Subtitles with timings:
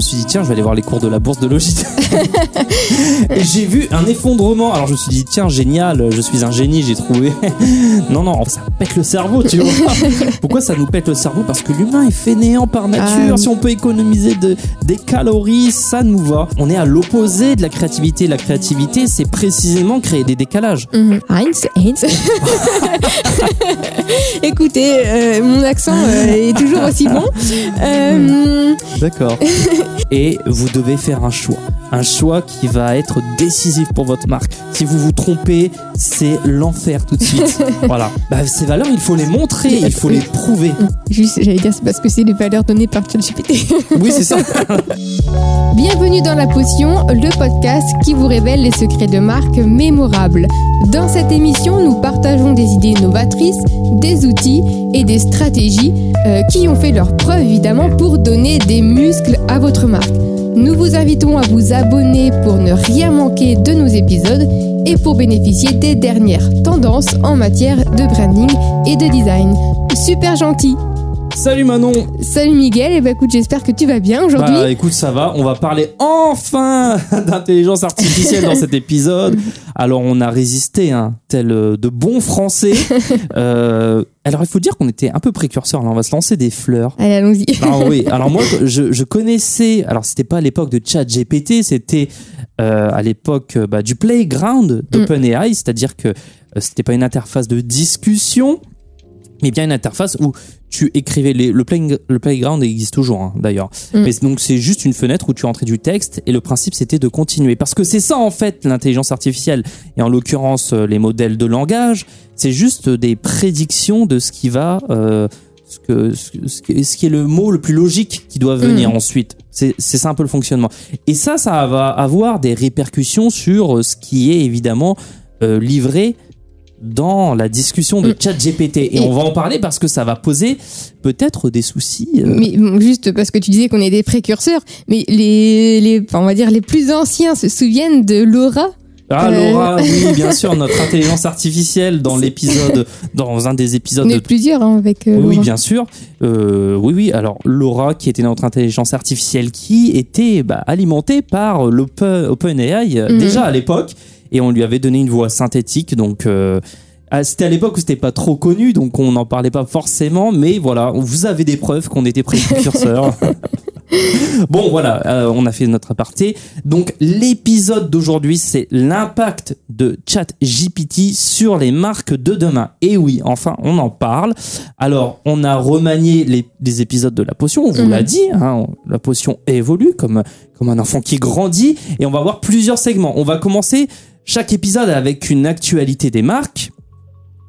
[0.00, 1.86] me suis dit, tiens, je vais aller voir les cours de la bourse de Logitech.
[3.30, 4.72] et j'ai vu un effondrement.
[4.72, 7.32] Alors je me suis dit, tiens, génial, je suis un génie, j'ai trouvé.
[8.10, 9.92] non, non, ça pète le cerveau, tu vois.
[10.40, 11.42] Pourquoi ça nous pète le cerveau?
[11.46, 13.34] Parce que l'humain est fainéant par nature.
[13.34, 13.36] Ah.
[13.36, 16.48] Si on peut économiser de, des calories, ça nous va.
[16.58, 18.26] On est à l'opposé de la créativité.
[18.26, 20.88] La créativité, c'est précisément créer des décalages.
[20.94, 21.20] Mhm.
[21.28, 22.06] Heinz, Heinz.
[24.42, 27.24] Écoutez, euh, mon accent euh, est toujours aussi bon.
[27.82, 29.36] Euh, D'accord.
[30.10, 31.58] Et vous devez faire un choix.
[31.92, 34.52] Un choix qui va être décisif pour votre marque.
[34.72, 37.60] Si vous vous trompez, c'est l'enfer tout de suite.
[37.82, 38.10] voilà.
[38.30, 40.70] Bah, ces valeurs, il faut les montrer, il faut les prouver.
[41.10, 43.72] juste, j'allais dire, c'est parce que c'est les valeurs données par ChatGPT.
[44.00, 44.36] Oui, c'est ça.
[45.74, 50.46] Bienvenue dans La Potion, le podcast qui vous révèle les secrets de marque mémorables.
[50.92, 53.58] Dans cette émission, nous partageons des idées novatrices,
[53.94, 54.62] des outils
[54.94, 55.92] et des stratégies
[56.26, 60.14] euh, qui ont fait leur preuve évidemment pour donner des muscles à votre marque.
[60.54, 64.48] Nous vous invitons à vous abonner pour ne rien manquer de nos épisodes
[64.86, 68.50] et pour bénéficier des dernières tendances en matière de branding
[68.86, 69.54] et de design.
[69.94, 70.74] Super gentil
[71.34, 71.92] Salut Manon.
[72.20, 74.54] Salut Miguel, et bah écoute, j'espère que tu vas bien aujourd'hui.
[74.54, 75.32] Bah écoute, ça va.
[75.36, 79.38] On va parler enfin d'intelligence artificielle dans cet épisode.
[79.74, 82.72] Alors on a résisté, hein, tel euh, de bons Français.
[83.36, 85.82] Euh, alors il faut dire qu'on était un peu précurseurs.
[85.82, 86.96] Là, on va se lancer des fleurs.
[86.98, 87.44] Allez, allons-y.
[87.62, 92.08] Alors oui, alors moi je, je connaissais, alors c'était pas à l'époque de ChatGPT, c'était
[92.60, 96.12] euh, à l'époque bah, du playground d'OpenAI, c'est-à-dire que euh,
[96.56, 98.60] c'était pas une interface de discussion,
[99.42, 100.32] mais bien une interface où
[100.70, 104.02] tu écrivais les, le, play- le playground existe toujours hein, d'ailleurs, Mm.
[104.04, 106.98] mais donc c'est juste une fenêtre où tu entrais du texte et le principe c'était
[106.98, 109.62] de continuer parce que c'est ça en fait l'intelligence artificielle
[109.96, 114.48] et en l'occurrence euh, les modèles de langage, c'est juste des prédictions de ce qui
[114.48, 115.26] va euh,
[115.68, 118.96] ce, que, ce, qui- est le mot le plus logique qui doit venir Mhm.
[118.96, 119.36] ensuite.
[119.50, 120.68] C'est c'est ça un peu le fonctionnement.
[121.06, 124.96] Et ça, ça va avoir des répercussions sur euh, ce qui est évidemment
[125.42, 126.16] euh, livré
[126.80, 128.14] dans la discussion de Mm.
[128.18, 128.76] ChatGPT.
[128.78, 130.56] Et, Et- on va en parler parce que ça va poser
[131.02, 132.08] peut-être des soucis.
[132.18, 136.06] euh, Mais bon, juste parce que tu disais qu'on est des précurseurs, mais les, les,
[136.14, 138.68] on va dire les plus anciens se souviennent de Laura.
[139.12, 139.50] Ah Euh.
[139.50, 144.20] Laura, oui, bien sûr, notre intelligence artificielle dans l'épisode, dans un des épisodes de est
[144.20, 145.42] plusieurs hein, avec euh, Oui, Laura.
[145.42, 145.84] bien sûr.
[146.22, 147.12] Euh, oui, oui.
[147.12, 153.08] Alors, Laura, qui était notre intelligence artificielle, qui était bah, alimentée par l'Open- OpenAI euh,
[153.12, 153.18] Mhm.
[153.18, 153.90] déjà à l'époque,
[154.32, 155.94] et on lui avait donné une voix synthétique.
[155.94, 156.60] Donc, euh,
[157.10, 160.30] ah, c'était à l'époque où c'était pas trop connu, donc on n'en parlait pas forcément.
[160.32, 163.14] Mais voilà, vous avez des preuves qu'on était précurseurs.
[164.48, 166.36] Bon voilà, euh, on a fait notre aparté.
[166.64, 172.70] Donc l'épisode d'aujourd'hui, c'est l'impact de ChatGPT sur les marques de demain.
[172.82, 174.32] Et oui, enfin, on en parle.
[174.78, 177.90] Alors, on a remanié les, les épisodes de la potion, on vous Mhm.
[177.90, 178.20] l'a dit.
[178.32, 180.22] hein, la potion évolue comme,
[180.56, 181.76] comme un enfant qui grandit.
[181.98, 183.14] Et on va voir plusieurs segments.
[183.18, 183.88] On va commencer
[184.32, 186.70] chaque épisode avec une actualité des marques.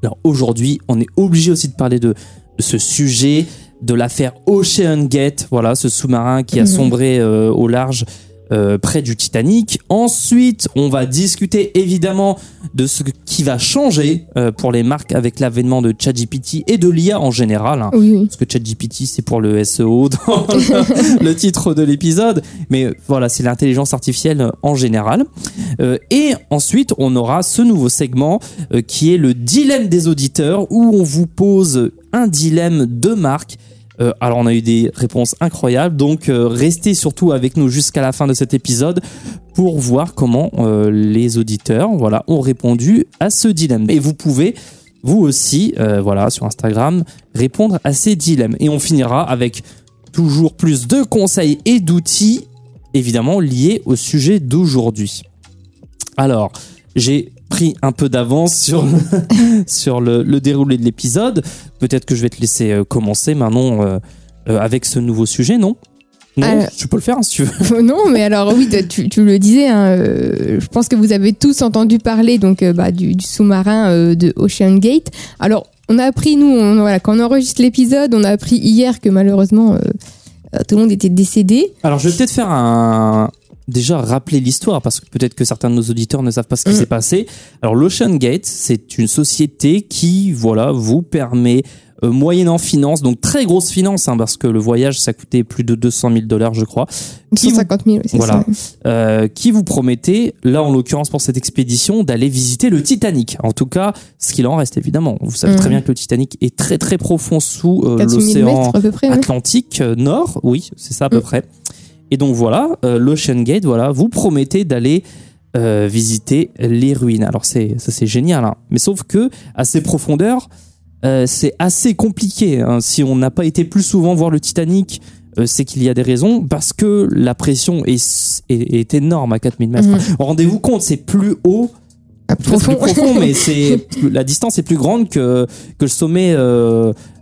[0.01, 2.15] Alors aujourd'hui, on est obligé aussi de parler de,
[2.57, 3.45] de ce sujet,
[3.83, 6.67] de l'affaire Ocean Gate, voilà, ce sous-marin qui a Mhm.
[6.67, 8.05] sombré euh, au large
[8.51, 9.79] euh, près du Titanic.
[9.89, 12.37] Ensuite, on va discuter évidemment
[12.73, 16.89] de ce qui va changer euh, pour les marques avec l'avènement de ChatGPT et de
[16.89, 17.81] l'IA en général.
[17.81, 17.89] hein.
[17.93, 18.25] Oui, oui.
[18.25, 22.41] Parce que ChatGPT, c'est pour le SEO dans le, le titre de l'épisode.
[22.69, 25.25] Mais euh, voilà, c'est l'intelligence artificielle en général.
[25.79, 28.39] Euh, et ensuite, on aura ce nouveau segment
[28.87, 33.57] qui est le dilemme des auditeurs où on vous pose un dilemme de marque.
[34.01, 35.95] Euh, alors, on a eu des réponses incroyables.
[35.95, 39.01] Donc, euh, restez surtout avec nous jusqu'à la fin de cet épisode
[39.53, 43.89] pour voir comment euh, les auditeurs voilà, ont répondu à ce dilemme.
[43.89, 44.55] Et vous pouvez
[45.03, 45.73] vous aussi,
[46.03, 47.03] voilà, sur Instagram,
[47.33, 48.55] répondre à ces dilemmes.
[48.59, 49.63] Et on finira avec
[50.11, 52.45] toujours plus de conseils et d'outils,
[52.93, 55.23] évidemment liés au sujet d'aujourd'hui.
[56.17, 56.51] Alors,
[56.95, 58.83] j'ai pris un peu d'avance sur,
[59.67, 61.43] sur le, le déroulé de l'épisode.
[61.79, 63.99] Peut-être que je vais te laisser euh, commencer, Manon, euh,
[64.49, 65.75] euh, avec ce nouveau sujet, non?
[66.37, 67.81] Non, Alors- tu peux le faire hein, si tu veux.
[67.83, 71.33] non, mais alors oui, tu, tu le disais, hein, euh, je pense que vous avez
[71.33, 75.07] tous entendu parler donc euh, bah, du, du sous-marin euh, de Ocean Gate.
[75.39, 79.01] Alors, on a appris, nous, on- voilà, quand on enregistre l'épisode, on a appris hier
[79.01, 79.77] que malheureusement,
[80.67, 81.73] tout le monde était décédé.
[81.83, 83.29] Alors, je vais peut-être faire un.
[83.71, 86.65] Déjà, rappeler l'histoire, parce que peut-être que certains de nos auditeurs ne savent pas ce
[86.65, 86.75] qui Mm.
[86.75, 87.25] s'est passé.
[87.61, 91.63] Alors, l'Ocean Gate, c'est une société qui, voilà, vous permet,
[92.03, 95.63] euh, moyennant finance, donc très grosse finance, hein, parce que le voyage, ça coûtait plus
[95.63, 96.87] de 200 000 dollars, je crois,
[97.35, 98.43] Qui vous- 150 000, c'est Voilà.
[98.51, 98.73] ça.
[98.87, 103.37] euh, qui vous promettait, là en l'occurrence pour cette expédition, d'aller visiter le Titanic.
[103.43, 105.17] En tout cas, ce qu'il en reste évidemment.
[105.21, 105.57] Vous savez Mm.
[105.57, 108.71] très bien que le Titanic est très très profond sous euh, 400 000 l'océan.
[109.11, 111.21] Atlantique euh, Nord, oui, c'est ça à peu Mm.
[111.21, 111.43] près.
[112.11, 115.03] Et donc voilà, euh, l'Ocean Gate, voilà, vous promettez d'aller
[115.57, 117.23] euh, visiter les ruines.
[117.23, 118.55] Alors c'est ça c'est génial, hein.
[118.69, 120.49] mais sauf que à ces profondeurs,
[121.03, 122.61] euh, c'est assez compliqué.
[122.61, 122.79] hein.
[122.79, 125.01] Si on n'a pas été plus souvent voir le Titanic,
[125.39, 129.33] euh, c'est qu'il y a des raisons parce que la pression est, est, est énorme
[129.33, 129.87] à 4000 mètres.
[129.89, 130.15] Mhm.
[130.19, 131.69] Rendez-vous compte, c'est plus haut
[132.29, 135.45] c'est plus profond, mais c'est la distance est plus grande que
[135.77, 136.33] que le sommet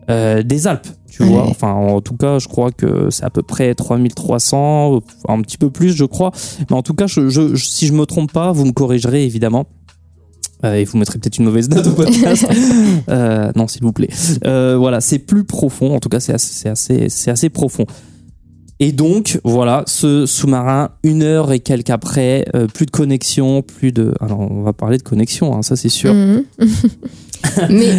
[0.08, 0.88] des Alpes.
[1.12, 5.42] Tu vois, enfin en tout cas, je crois que c'est à peu près 3300, un
[5.42, 6.32] petit peu plus, je crois.
[6.70, 9.24] Mais en tout cas, je, je- je- si je me trompe pas, vous me corrigerez
[9.26, 9.66] évidemment.
[10.66, 12.46] Euh, et vous mettrez peut-être une mauvaise note au podcast.
[13.10, 14.10] Euh, non, s'il vous plaît.
[14.46, 15.96] Euh, voilà, c'est plus profond.
[15.96, 17.86] En tout cas, c'est assez, c'est assez, profond.
[18.82, 23.92] Et donc, voilà, ce sous-marin, une heure et quelques après, euh, plus de connexion, plus
[23.92, 24.14] de.
[24.20, 26.14] Alors, on va parler de connexion, hein, ça c'est sûr.
[26.14, 26.44] Mhm.
[27.70, 27.96] Mais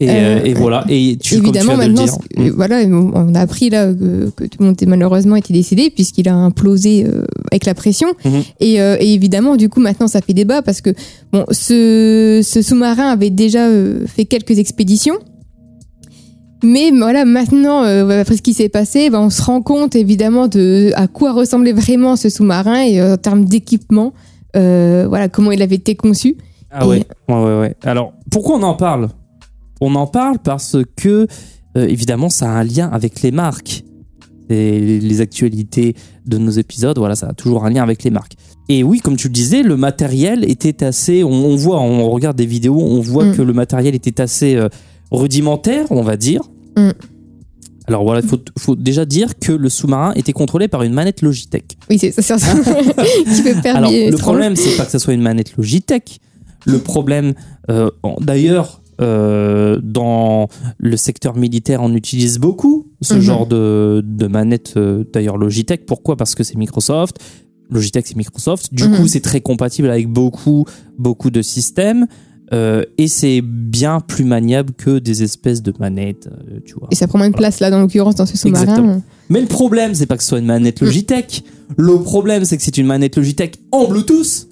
[0.00, 0.84] Et, Euh, euh, et voilà.
[0.88, 3.92] Et tu, comme tu évidemment, viens de le maintenant, dire, voilà, on a appris là
[3.92, 7.74] que, que tout le monde était malheureusement était décédé puisqu'il a implosé euh, avec la
[7.74, 8.08] pression.
[8.24, 8.42] Mhm.
[8.60, 10.90] Et, euh, et évidemment, du coup, maintenant, ça fait débat parce que
[11.32, 13.68] bon, ce, ce sous-marin avait déjà
[14.06, 15.18] fait quelques expéditions.
[16.64, 20.46] Mais voilà, maintenant, euh, après ce qui s'est passé, ben, on se rend compte évidemment
[20.46, 24.12] de à quoi ressemblait vraiment ce sous-marin et euh, en termes d'équipement,
[24.54, 26.36] euh, voilà comment il avait été conçu.
[26.70, 27.76] Ah ouais, ouais, ouais, ouais.
[27.82, 29.08] Alors, pourquoi on en parle?
[29.84, 31.26] On en parle parce que,
[31.76, 33.82] euh, évidemment, ça a un lien avec les marques.
[34.48, 35.96] Et les actualités
[36.26, 38.34] de nos épisodes, voilà, ça a toujours un lien avec les marques.
[38.68, 41.24] Et oui, comme tu le disais, le matériel était assez.
[41.24, 43.36] On, on voit, on regarde des vidéos, on voit Mm.
[43.36, 44.68] que le matériel était assez euh,
[45.10, 46.42] rudimentaire, on va dire.
[46.76, 46.90] Mm.
[47.88, 51.22] Alors voilà, il faut, faut déjà dire que le sous-marin était contrôlé par une manette
[51.22, 51.64] Logitech.
[51.90, 52.36] Oui, c'est ça,
[53.34, 56.20] qui peut Alors, le problème, c'est pas que ça soit une manette Logitech.
[56.66, 57.32] Le problème,
[57.70, 57.90] euh,
[58.20, 63.20] d'ailleurs, euh, dans le secteur militaire, on utilise beaucoup ce Mhm.
[63.20, 65.84] genre de, de manette, euh, d'ailleurs Logitech.
[65.86, 66.16] Pourquoi?
[66.16, 67.16] Parce que c'est Microsoft.
[67.70, 68.72] Logitech, c'est Microsoft.
[68.72, 68.96] Du Mhm.
[68.96, 70.64] coup, c'est très compatible avec beaucoup,
[70.98, 72.06] beaucoup de systèmes.
[72.52, 76.28] euh, et c'est bien plus maniable que des espèces de manettes,
[76.66, 76.86] tu vois.
[76.90, 79.00] Et ça prend moins de place là, dans l'occurrence, dans ce sous-marin.
[79.30, 80.84] Mais le problème, c'est pas que ce soit une manette Mm.
[80.84, 81.44] Logitech.
[81.78, 84.48] Le problème, c'est que c'est une manette Logitech en Bluetooth.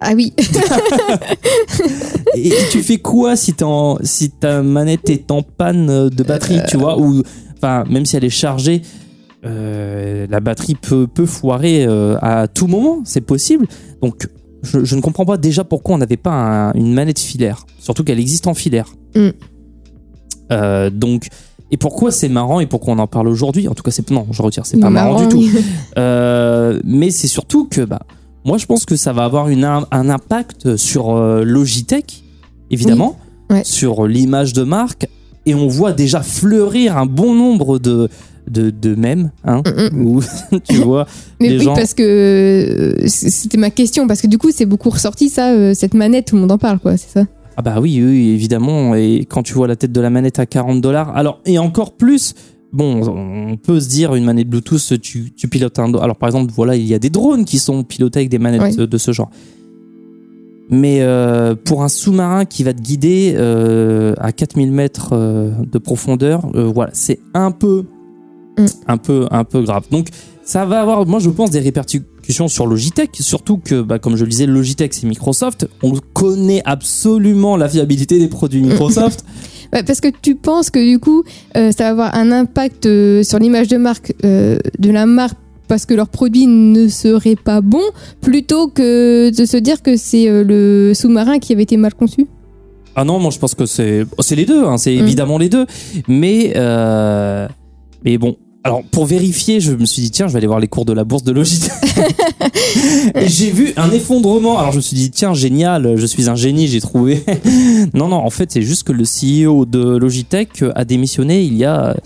[0.00, 0.32] Ah oui,
[2.34, 6.76] Et tu fais quoi si, en- si ta manette est en panne de batterie, tu
[6.78, 7.22] vois Ou,
[7.56, 8.82] enfin, même si elle est chargée,
[9.44, 13.66] euh, la batterie peut, peut foirer euh, à tout moment, c'est possible.
[14.02, 14.28] Donc,
[14.62, 17.66] je, je ne comprends pas déjà pourquoi on n'avait pas un- une manette filaire.
[17.78, 18.86] Surtout qu'elle existe en filaire.
[19.14, 19.28] Mm.
[20.52, 21.28] Euh, donc,
[21.70, 23.68] et pourquoi c'est marrant et pourquoi on en parle aujourd'hui?
[23.68, 25.58] En tout cas, c'est non, je retire, c'est pas marrant, marrant, du tout.
[25.98, 28.00] Euh, mais c'est surtout que bah,
[28.44, 32.22] moi je pense que ça va avoir une, un impact sur euh, Logitech,
[32.70, 33.16] évidemment,
[33.50, 33.56] Oui.
[33.56, 33.62] Ouais.
[33.64, 35.08] sur l'image de marque,
[35.46, 38.08] et on voit déjà fleurir un bon nombre de,
[38.48, 40.06] de, de mèmes, hein, Mm, mm.
[40.06, 40.22] où
[40.68, 41.06] tu vois.
[41.40, 44.90] Mais oui, gens- parce que euh, c'était ma question, parce que du coup, c'est beaucoup
[44.90, 47.26] ressorti ça, euh, cette manette, tout le monde en parle, quoi, c'est ça?
[47.56, 50.46] Ah bah oui, oui, évidemment, et quand tu vois la tête de la manette à
[50.46, 52.34] 40 dollars, alors, et encore plus.
[52.72, 55.92] Bon, on peut se dire une manette Bluetooth, tu, tu pilotes un.
[55.94, 58.76] Alors par exemple, voilà, il y a des drones qui sont pilotés avec des manettes
[58.76, 59.30] de, de ce genre.
[60.72, 65.78] Mais euh, pour un sous-marin qui va te guider euh, à 4000 mètres euh, de
[65.78, 67.86] profondeur, euh, voilà, c'est un peu,
[68.60, 68.66] Mm.
[68.86, 69.84] un peu, un peu grave.
[69.90, 70.08] Donc
[70.44, 74.24] ça va avoir, moi je pense, des répercussions sur Logitech, surtout que, bah, comme je
[74.24, 75.68] le disais, Logitech c'est Microsoft.
[75.82, 79.24] On connaît absolument la fiabilité des produits Microsoft.
[79.72, 81.22] Ouais, Parce que tu penses que du coup,
[81.56, 85.36] euh, ça va avoir un impact euh, sur l'image de marque euh, de la marque
[85.68, 87.82] parce que leur produit ne serait pas bon,
[88.20, 92.26] plutôt que de se dire que c'est le sous-marin qui avait été mal conçu?
[92.96, 94.98] Ah non, moi je pense que c'est c'est les deux, hein, c'est Mm.
[95.04, 95.66] évidemment les deux.
[96.08, 96.52] Mais
[98.04, 100.68] mais bon, alors pour vérifier, je me suis dit tiens, je vais aller voir les
[100.68, 101.72] cours de la bourse de Logitech.
[103.14, 104.58] Et j'ai vu un effondrement.
[104.58, 107.24] Alors je me suis dit tiens, génial, je suis un génie, j'ai trouvé.
[107.94, 111.64] non non, en fait c'est juste que le CEO de Logitech a démissionné il y
[111.64, 111.96] a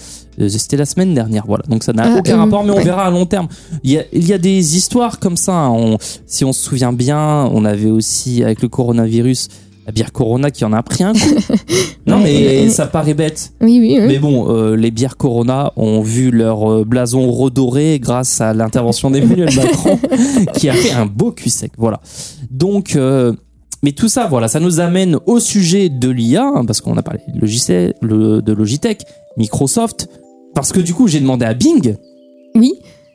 [0.40, 1.62] euh, c'était la semaine dernière, voilà.
[1.68, 2.82] Donc ça n'a Ah, aucun euh, rapport, mais on ouais.
[2.84, 3.46] verra à long terme.
[3.84, 5.52] Il y a, il y a des histoires comme ça.
[5.54, 5.68] hein.
[5.70, 5.96] On-
[6.26, 9.46] si on se souvient bien, on avait aussi avec le coronavirus
[9.86, 11.18] la bière Corona qui en a pris un coup.
[12.06, 13.52] non, mais ça paraît bête.
[13.60, 13.96] Oui, oui.
[14.00, 14.06] oui.
[14.06, 19.10] Mais bon, euh, les bières Corona ont vu leur euh, blason redoré grâce à l'intervention
[19.10, 19.98] d'Emmanuel Macron
[20.54, 21.72] qui a fait un beau cul sec.
[21.76, 22.00] Voilà.
[22.50, 23.32] Donc, euh,
[23.82, 27.02] mais tout ça, voilà, ça nous amène au sujet de l'IA, hein, parce qu'on a
[27.02, 29.02] parlé de Logitech, le- de Logitech,
[29.36, 30.08] Microsoft,
[30.54, 31.96] parce que du coup, j'ai demandé à Bing.
[32.54, 32.72] Oui.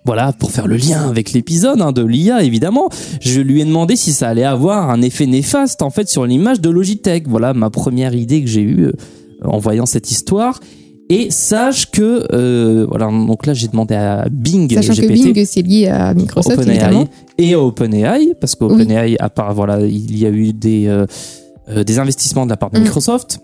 [0.09, 2.89] Voilà, pour faire le lien avec l'épisode hein, de l'IA, évidemment,
[3.21, 6.59] je lui ai demandé si ça allait avoir un effet néfaste en fait sur l'image
[6.61, 7.27] de Logitech.
[7.27, 8.91] Voilà ma première idée que j'ai eue euh,
[9.43, 10.59] en voyant cette histoire.
[11.11, 15.45] Et sache que, euh, voilà, donc là j'ai demandé à Bing Sachant GPT, que Bing,
[15.45, 17.05] c'est lié à Microsoft, OpenAI évidemment.
[17.37, 21.05] et à OpenAI, parce qu'OpenAI, à part, voilà, il y a eu des, euh,
[21.69, 22.83] euh, des investissements de la part de Mm.
[22.83, 23.41] Microsoft.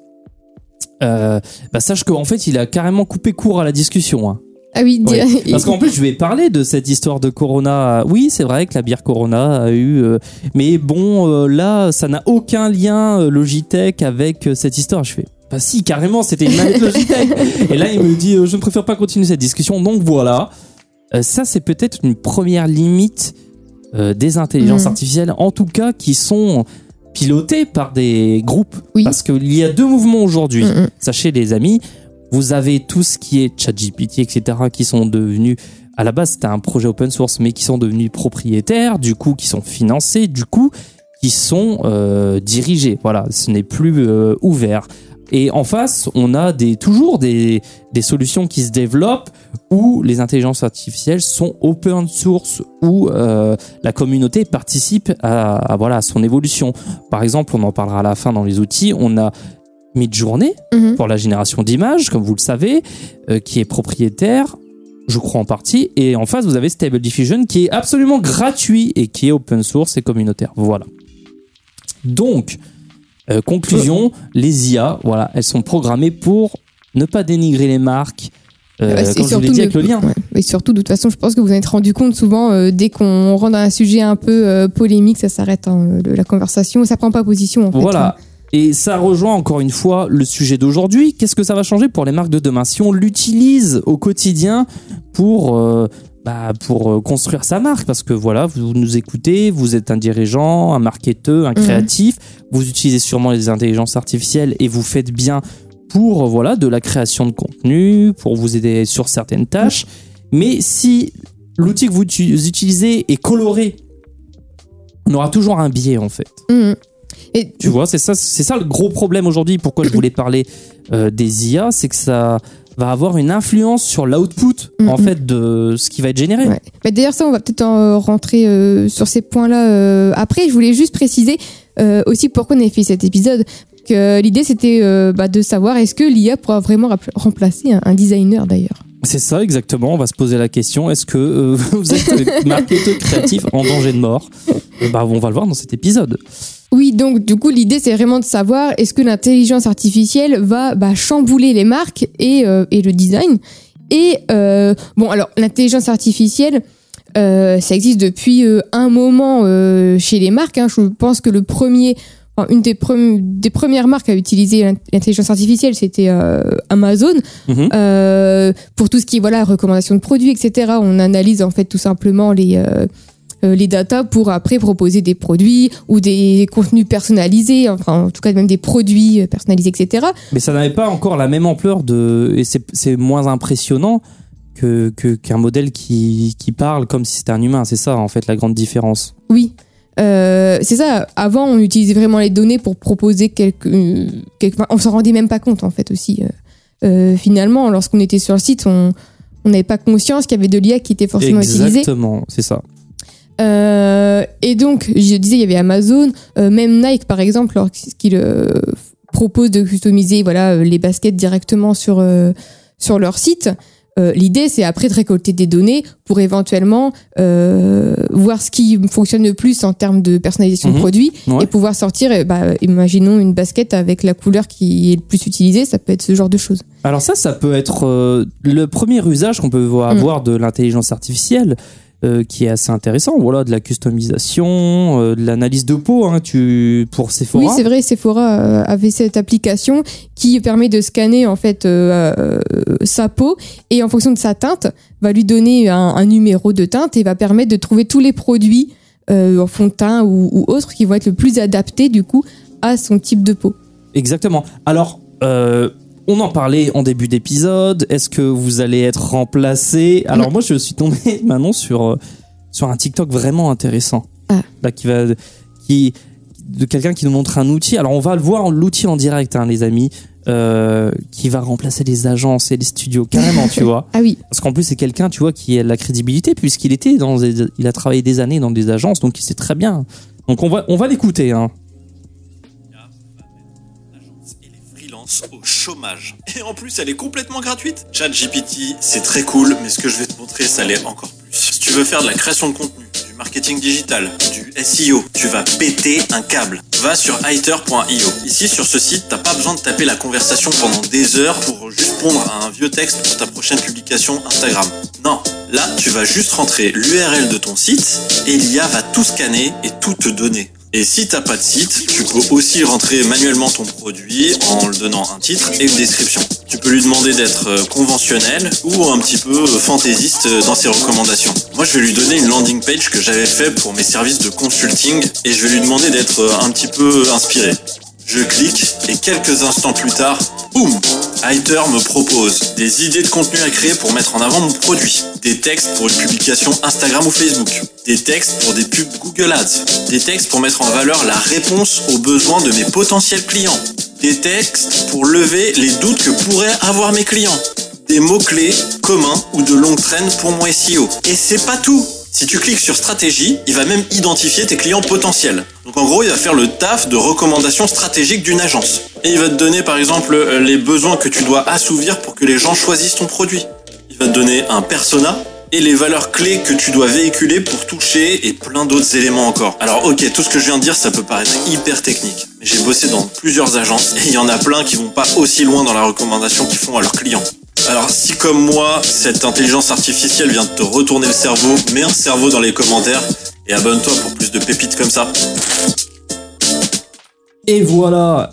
[1.04, 1.40] Euh,
[1.72, 4.30] bah, sache qu'en fait, il a carrément coupé court à la discussion.
[4.32, 4.40] hein.
[4.78, 8.04] Ah oui, Oui, Parce qu'en plus, je vais parler de cette histoire de Corona.
[8.08, 10.04] Oui, c'est vrai que la bière Corona a eu.
[10.04, 10.20] euh,
[10.54, 15.04] mais bon, euh, là, ça n'a aucun lien euh, Logitech avec cette histoire.
[15.06, 15.26] Je fais.
[15.50, 17.30] Bah si, carrément, c'était une manette Logitech.
[17.72, 19.80] Et là, il me dit, je ne préfère pas continuer cette discussion.
[19.82, 20.50] Donc voilà.
[21.22, 23.34] Ça, c'est peut-être une première limite
[23.94, 24.88] des intelligences Mhm.
[24.88, 26.66] artificielles, en tout cas, qui sont
[27.14, 28.76] pilotées par des groupes.
[28.94, 29.06] Oui.
[29.06, 30.66] Parce qu'il y a deux mouvements aujourd'hui.
[30.66, 30.88] Mm, mm.
[31.00, 31.80] Sachez les amis,
[32.32, 35.58] vous avez tout ce qui est ChatGPT, etc., qui sont devenus,
[35.98, 39.36] à la base c'était un projet open source, mais qui sont devenus propriétaires, du coup
[39.36, 40.72] qui sont financés, du coup
[41.22, 43.00] qui sont euh, dirigés.
[43.02, 44.88] Voilà, ce n'est plus euh, ouvert.
[45.32, 47.62] Et en face, on a toujours des,
[48.02, 49.30] solutions qui se développent
[49.72, 56.02] où les intelligences artificielles sont open source, où euh, la communauté participe à, voilà, à
[56.02, 56.74] son évolution.
[57.10, 59.32] Par exemple, on en parlera à la fin dans les outils, on a
[59.96, 60.96] Midjourney, Mhm.
[60.96, 62.84] pour la génération d'images, comme vous le savez,
[63.30, 64.56] euh, qui est propriétaire,
[65.08, 65.92] je crois en partie.
[65.96, 69.64] Et en face, vous avez Stable Diffusion, qui est absolument gratuit et qui est open
[69.64, 70.52] source et communautaire.
[70.56, 70.86] Voilà.
[72.04, 72.58] Donc,
[73.32, 76.58] euh, conclusion, les IA, voilà, elles sont programmées pour
[76.94, 78.30] ne pas dénigrer les marques,
[78.82, 80.00] euh, je vous dit ne- avec le lien.
[80.02, 80.14] ouais.
[80.36, 82.72] Et surtout, de toute façon, je pense que vous en êtes rendu compte souvent, euh,
[82.72, 86.84] dès qu'on rentre dans un sujet un peu euh, polémique, ça s'arrête hein, la conversation,
[86.86, 87.78] ça prend pas position en fait.
[87.78, 88.16] hein.
[88.56, 91.14] Et ça rejoint encore une fois le sujet d'aujourd'hui.
[91.14, 92.64] Qu'est-ce que ça va changer pour les marques de demain?
[92.64, 94.66] Si on l'utilise au quotidien
[95.12, 95.88] pour euh,
[96.24, 97.86] bah, pour euh, construire sa marque?
[97.86, 102.16] Parce que voilà, vous nous écoutez, vous êtes un dirigeant, un marketeur, un créatif.
[102.50, 105.42] Vous utilisez sûrement les intelligences artificielles et vous faites bien
[105.90, 109.86] pour euh, voilà de la création de contenu, pour vous aider sur certaines tâches.
[110.32, 111.12] Mais si
[111.58, 113.76] l'outil que vous utilisez est coloré,
[115.08, 116.30] on aura toujours un biais en fait.
[116.50, 116.76] Mhm.
[117.36, 119.58] Et Tu vois, c'est ça, c'est ça le gros problème aujourd'hui.
[119.60, 120.46] Pourquoi je voulais parler
[120.92, 122.38] euh, des IA, c'est que ça
[122.78, 125.04] va avoir une influence sur l'output en Mhm.
[125.04, 126.48] fait de ce qui va être généré.
[126.48, 126.60] Ouais.
[126.84, 130.48] Bah, D'ailleurs, ça, on va peut-être en rentrer euh, sur ces points-là euh, après.
[130.48, 131.38] Je voulais juste préciser
[132.08, 133.44] aussi pourquoi on avait fait cet épisode.
[133.88, 134.80] Que l'idée, c'était
[135.14, 138.82] bah, de savoir est-ce que l'IA pourra vraiment remplacer un, un designer d'ailleurs.
[139.06, 139.94] C'est ça exactement.
[139.94, 143.94] On va se poser la question est-ce que euh, vous êtes marketeur créatif en danger
[143.94, 144.30] de mort?
[144.92, 146.18] Bah, on va le voir dans cet épisode.
[146.72, 150.96] Oui, donc du coup, l'idée, c'est vraiment de savoir est-ce que l'intelligence artificielle va bah,
[150.96, 153.38] chambouler les marques et, euh, le design?
[153.92, 156.62] Et euh, bon, alors, l'intelligence artificielle,
[157.16, 158.44] ça existe depuis
[158.74, 159.44] un moment
[160.00, 160.58] chez les marques.
[160.58, 160.68] hein.
[160.68, 161.96] Je pense que le premier,
[162.38, 167.14] enfin, une des, premi- des premières marques à utiliser l'in- l'intelligence artificielle, c'était euh, Amazon.
[167.48, 167.70] Mhm.
[167.74, 170.74] Euh, pour tout ce qui est voilà recommandation de produits, etc.
[170.82, 172.86] On analyse en fait tout simplement les euh,
[173.44, 178.22] euh, les datas pour après proposer des produits ou des contenus personnalisés, enfin en tout
[178.22, 180.08] cas même des produits personnalisés, etc.
[180.32, 184.02] Mais ça n'avait pas encore la même ampleur de et c'est moins impressionnant
[184.56, 187.66] que que- qu'un modèle qui qui parle comme si c'était un humain.
[187.66, 189.16] C'est ça en fait la grande différence?
[189.30, 189.54] Oui.
[190.00, 191.08] Euh, c'est ça.
[191.16, 193.68] Avant, on utilisait vraiment les données pour proposer quelques.
[193.68, 194.08] euh,
[194.44, 196.22] enfin, on s'en rendait même pas compte en fait aussi.
[196.24, 196.28] Euh,
[196.84, 198.94] euh, finalement, lorsqu'on était sur le site, on
[199.46, 201.80] on n'avait pas conscience qu'il y avait de l'IA qui était forcément utilisée.
[201.80, 202.64] Exactement, c'est ça.
[203.40, 208.16] Euh, et donc, je disais, il y avait Amazon, euh, même Nike par exemple, lorsqu'ils
[208.16, 208.50] euh,
[209.14, 212.34] proposent de customiser voilà, les baskets directement sur, euh,
[212.80, 213.50] sur leur site.
[213.98, 219.24] Euh, L'idée, c'est après de récolter des données pour éventuellement euh, voir ce qui fonctionne
[219.24, 220.76] le plus en termes de personnalisation Mhm.
[220.76, 221.44] de produits Ouais.
[221.44, 225.26] et pouvoir sortir, euh, bah, imaginons une basket avec la couleur qui est le plus
[225.26, 226.62] utilisée, ça peut être ce genre de choses.
[226.84, 229.82] Alors ça, ça peut être euh, le premier usage qu'on peut Mm.
[229.84, 231.56] avoir de l'intelligence artificielle,
[232.04, 233.14] euh, qui est assez intéressant.
[233.18, 237.46] Voilà, de la customisation, euh, de l'analyse de peau, hein, tu pour Sephora.
[237.46, 239.84] Oui, c'est vrai, Sephora euh, avait cette application
[240.14, 241.68] qui permet de scanner en fait
[242.84, 243.38] sa peau
[243.70, 244.68] et en fonction de sa teinte,
[245.02, 248.14] va lui donner un, un numéro de teinte et va permettre de trouver tous les
[248.14, 248.74] produits
[249.10, 252.24] en fond de teint ou, ou autres qui vont être le plus adaptés du coup
[252.62, 253.56] à son type de peau.
[253.94, 254.44] Exactement.
[254.66, 255.70] Alors, euh,
[256.08, 257.86] on en parlait en début d'épisode.
[257.90, 260.04] Est-ce que vous allez être remplacé?
[260.08, 262.00] Alors moi, je suis tombé maintenant sur euh,
[262.52, 264.06] sur un TikTok vraiment intéressant.
[264.30, 264.42] Ah.
[264.64, 265.06] Là, qui va
[265.68, 265.94] qui
[266.48, 267.78] de quelqu'un qui nous montre un outil.
[267.78, 269.90] Alors on va le voir l'outil en direct, hein, les amis,
[270.28, 273.88] euh, qui va remplacer les agences et les studios carrément, tu vois.
[273.94, 276.72] Ah oui, Parce qu'en plus, c'est quelqu'un, tu vois, qui a de la crédibilité, puisqu'il
[276.72, 279.56] était dans des- il a travaillé des années dans des agences, donc il sait très
[279.56, 279.86] bien.
[280.28, 281.50] Donc on va, on va l'écouter, hein.
[285.32, 286.16] Au chômage.
[286.36, 287.86] Et en plus, elle est complètement gratuite.
[287.92, 291.38] ChatGPT, c'est très cool, mais ce que je vais te montrer, ça l'est encore plus.
[291.38, 295.28] Si tu veux faire de la création de contenu, du marketing digital, du SEO, tu
[295.28, 296.62] vas péter un câble.
[296.82, 298.10] Va sur hiter.io.
[298.26, 301.72] Ici, sur ce site, t'as pas besoin de taper la conversation pendant des heures pour
[301.72, 304.68] juste pondre un vieux texte pour ta prochaine publication Instagram.
[305.04, 305.22] Non,
[305.52, 309.72] là, tu vas juste rentrer l'URL de ton site et l'IA va tout scanner et
[309.82, 310.52] tout te donner.
[310.78, 314.76] Et si t'as pas de site, tu peux aussi rentrer manuellement ton produit en le
[314.76, 316.20] donnant un titre et une description.
[316.50, 320.54] Tu peux lui demander d'être euh, conventionnel ou un petit peu euh, fantaisiste euh, dans
[320.54, 321.34] ses recommandations.
[321.54, 324.28] Moi, je vais lui donner une landing page que j'avais fait pour mes services de
[324.28, 327.54] consulting et je vais lui demander d'être un petit peu inspiré.
[328.08, 330.20] Je clique et quelques instants plus tard,
[330.54, 330.80] boum
[331.24, 335.04] Hiter me propose des idées de contenu à créer pour mettre en avant mon produit,
[335.24, 337.50] des textes pour une publication Instagram ou Facebook,
[337.88, 341.82] des textes pour des pubs Google Ads, des textes pour mettre en valeur la réponse
[341.90, 343.60] aux besoins de mes potentiels clients,
[344.02, 347.42] des textes pour lever les doutes que pourraient avoir mes clients,
[347.88, 350.88] des mots-clés communs ou de longues traînes pour mon SEO.
[351.08, 351.84] Et c'est pas tout
[352.16, 355.44] si tu cliques sur stratégie, il va même identifier tes clients potentiels.
[355.66, 358.84] Donc en gros, il va faire le taf de recommandation stratégique d'une agence.
[359.04, 362.16] Et il va te donner par exemple euh, les besoins que tu dois assouvir pour
[362.16, 363.44] que les gens choisissent ton produit.
[363.90, 367.66] Il va te donner un persona et les valeurs clés que tu dois véhiculer pour
[367.66, 369.58] toucher et plein d'autres éléments encore.
[369.60, 372.28] Alors ok, tout ce que je viens de dire, ça peut paraître hyper technique.
[372.40, 375.44] J'ai bossé dans plusieurs agences et il y en a plein qui vont pas aussi
[375.44, 377.24] loin dans la recommandation qu'ils font à leurs clients.
[377.70, 381.90] Alors si comme moi, cette intelligence artificielle vient de te retourner le cerveau, mets un
[381.90, 383.02] cerveau dans les commentaires
[383.48, 385.08] et abonne-toi pour plus de pépites comme ça.
[387.48, 388.32] Et voilà,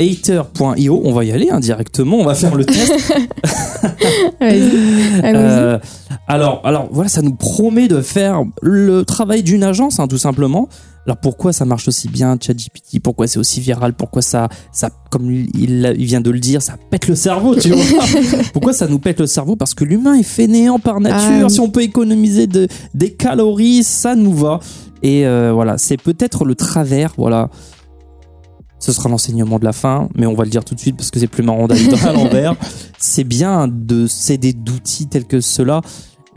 [0.00, 2.92] hater.io, on va y aller indirectement, on va faire le test.
[4.42, 5.78] euh,
[6.26, 10.68] alors, alors voilà, ça nous promet de faire le travail d'une agence, hein, tout simplement.
[11.06, 13.00] Alors pourquoi ça marche aussi bien ChatGPT?
[13.02, 13.92] Pourquoi c'est aussi viral?
[13.92, 15.50] Pourquoi ça, ça, comme il,
[15.98, 18.04] il, vient de le dire, ça pète le cerveau, tu vois?
[18.52, 19.56] Pourquoi ça nous pète le cerveau?
[19.56, 21.46] Parce que l'humain est fainéant par nature.
[21.46, 24.60] Ah si on peut économiser de, des calories, ça nous va.
[25.02, 27.50] Et euh, voilà, c'est peut-être le travers, voilà.
[28.78, 31.12] Ce sera l'enseignement de la fin, mais on va le dire tout de suite parce
[31.12, 32.54] que c'est plus marrant d'aller dans l'envers.
[32.98, 35.82] C'est bien de céder d'outils tels que ceux-là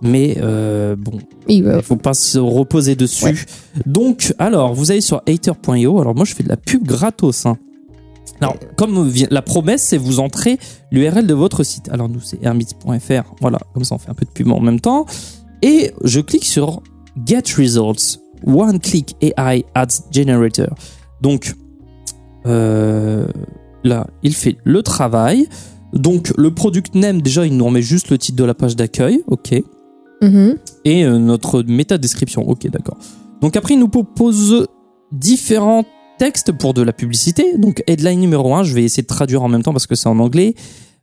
[0.01, 3.45] mais euh, bon, il ne faut pas se reposer dessus.
[3.85, 5.99] Donc, alors, vous allez sur hater.io.
[5.99, 7.45] Alors, moi, je fais de la pub gratos.
[7.45, 7.57] Hein.
[8.41, 10.57] Alors, comme la promesse, c'est vous entrez
[10.91, 11.89] l'URL de votre site.
[11.89, 13.35] Alors, nous, c'est hermits.fr.
[13.39, 15.05] Voilà, comme ça, on fait un peu de pub en même temps.
[15.61, 16.83] Et je clique sur
[17.25, 20.75] Get Results, One Click AI Ads Generator.
[21.21, 21.55] Donc,
[22.45, 23.25] euh,
[23.83, 25.47] là, il fait le travail.
[25.93, 29.21] Donc, le product name, déjà, il nous remet juste le titre de la page d'accueil.
[29.27, 29.55] OK.
[30.21, 30.57] Mhm.
[30.85, 32.47] Et euh, notre méta description.
[32.47, 32.97] Ok, d'accord.
[33.41, 34.67] Donc après, il nous propose
[35.11, 35.85] différents
[36.17, 37.57] textes pour de la publicité.
[37.57, 40.09] Donc headline numéro 1, je vais essayer de traduire en même temps parce que c'est
[40.09, 40.55] en anglais.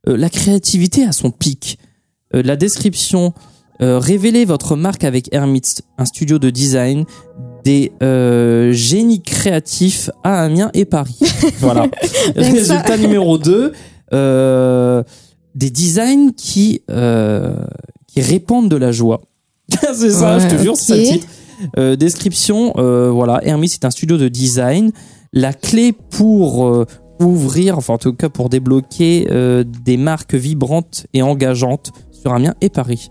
[0.09, 1.79] Euh, la créativité à son pic.
[2.35, 3.33] Euh, la description.
[3.81, 7.05] révélez votre marque avec Hermits, un studio de design
[7.65, 7.91] des
[8.73, 11.19] génies créatifs à Amiens et Paris.
[11.59, 11.89] voilà.
[12.37, 13.73] Résultat numéro 2,
[14.13, 16.83] des designs qui
[18.13, 19.23] qui répandent de la joie.
[19.95, 21.27] c'est ça, je te jure, c'est ça le titre.
[21.79, 24.93] Euh, description, euh, voilà, Hermes c'est un studio de design.
[25.33, 26.87] La clé pour euh,
[27.21, 29.27] ouvrir, enfin en tout cas pour débloquer
[29.85, 33.11] des marques vibrantes et engageantes sur Amiens et Paris.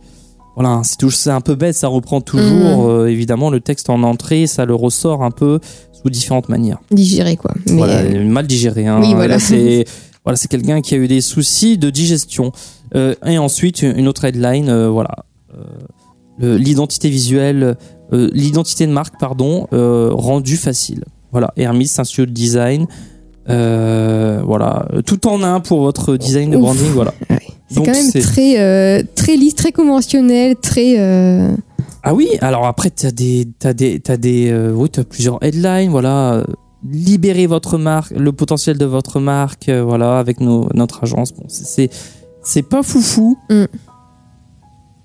[0.55, 3.07] Voilà, c'est un peu bête, ça reprend toujours mhm.
[3.07, 5.59] évidemment le texte en entrée, ça le ressort un peu
[5.93, 6.79] sous différentes manières.
[6.91, 7.53] Digéré quoi.
[7.67, 8.85] Voilà, mal digéré.
[8.85, 8.99] Hein.
[9.01, 9.39] Oui, voilà.
[9.39, 9.85] c'est
[10.25, 12.51] voilà, c'est quelqu'un qui a eu des soucis de digestion.
[12.95, 15.25] Euh, et ensuite, une autre headline, euh, voilà.
[16.41, 17.75] Euh, l'identité visuelle,
[18.11, 21.03] l'identité de marque, pardon, rendue facile.
[21.31, 22.87] Voilà, Hermes, un studio de design.
[23.47, 27.13] voilà, tout en un pour votre design de branding, voilà.
[27.69, 30.97] C'est quand même très très lisse, très conventionnel, très.
[32.01, 35.91] Ah oui, alors après tu as des t'as des t'as des oui, as plusieurs headlines,
[35.91, 36.43] voilà,
[36.89, 41.33] libérer votre marque, le potentiel de votre marque, voilà, avec nos, notre agence.
[41.33, 41.91] Bon, c'est
[42.43, 43.37] c'est pas foufou.
[43.49, 43.65] Mm.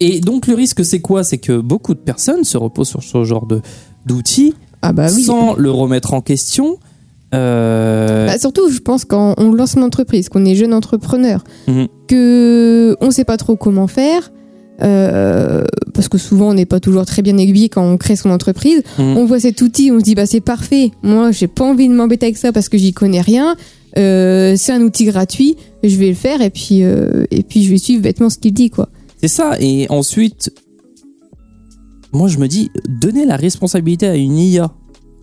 [0.00, 1.24] Et donc le risque c'est quoi?
[1.24, 3.62] C'est que beaucoup de personnes se reposent sur ce genre de
[4.04, 6.78] d'outils ah bah sans le remettre en question.
[7.34, 11.88] Euh, bah, surtout, je pense quand on lance une entreprise, qu'on est jeune entrepreneur, mhm.
[12.06, 14.30] que on sait pas trop comment faire.
[14.82, 18.30] Euh, parce que souvent on n'est pas toujours très bien aiguillé quand on crée son
[18.30, 18.82] entreprise.
[18.98, 19.16] Mhm.
[19.16, 20.90] On voit cet outil, on se dit bah c'est parfait.
[21.02, 23.56] Moi j'ai pas envie de m'embêter avec ça parce que j'y connais rien.
[23.96, 27.70] Euh, c'est un outil gratuit, je vais le faire et puis, euh, et puis je
[27.70, 28.68] vais suivre bêtement ce qu'il dit.
[28.70, 28.88] quoi.
[29.20, 30.50] C'est ça, et ensuite,
[32.12, 34.70] moi je me dis, donner la responsabilité à une IA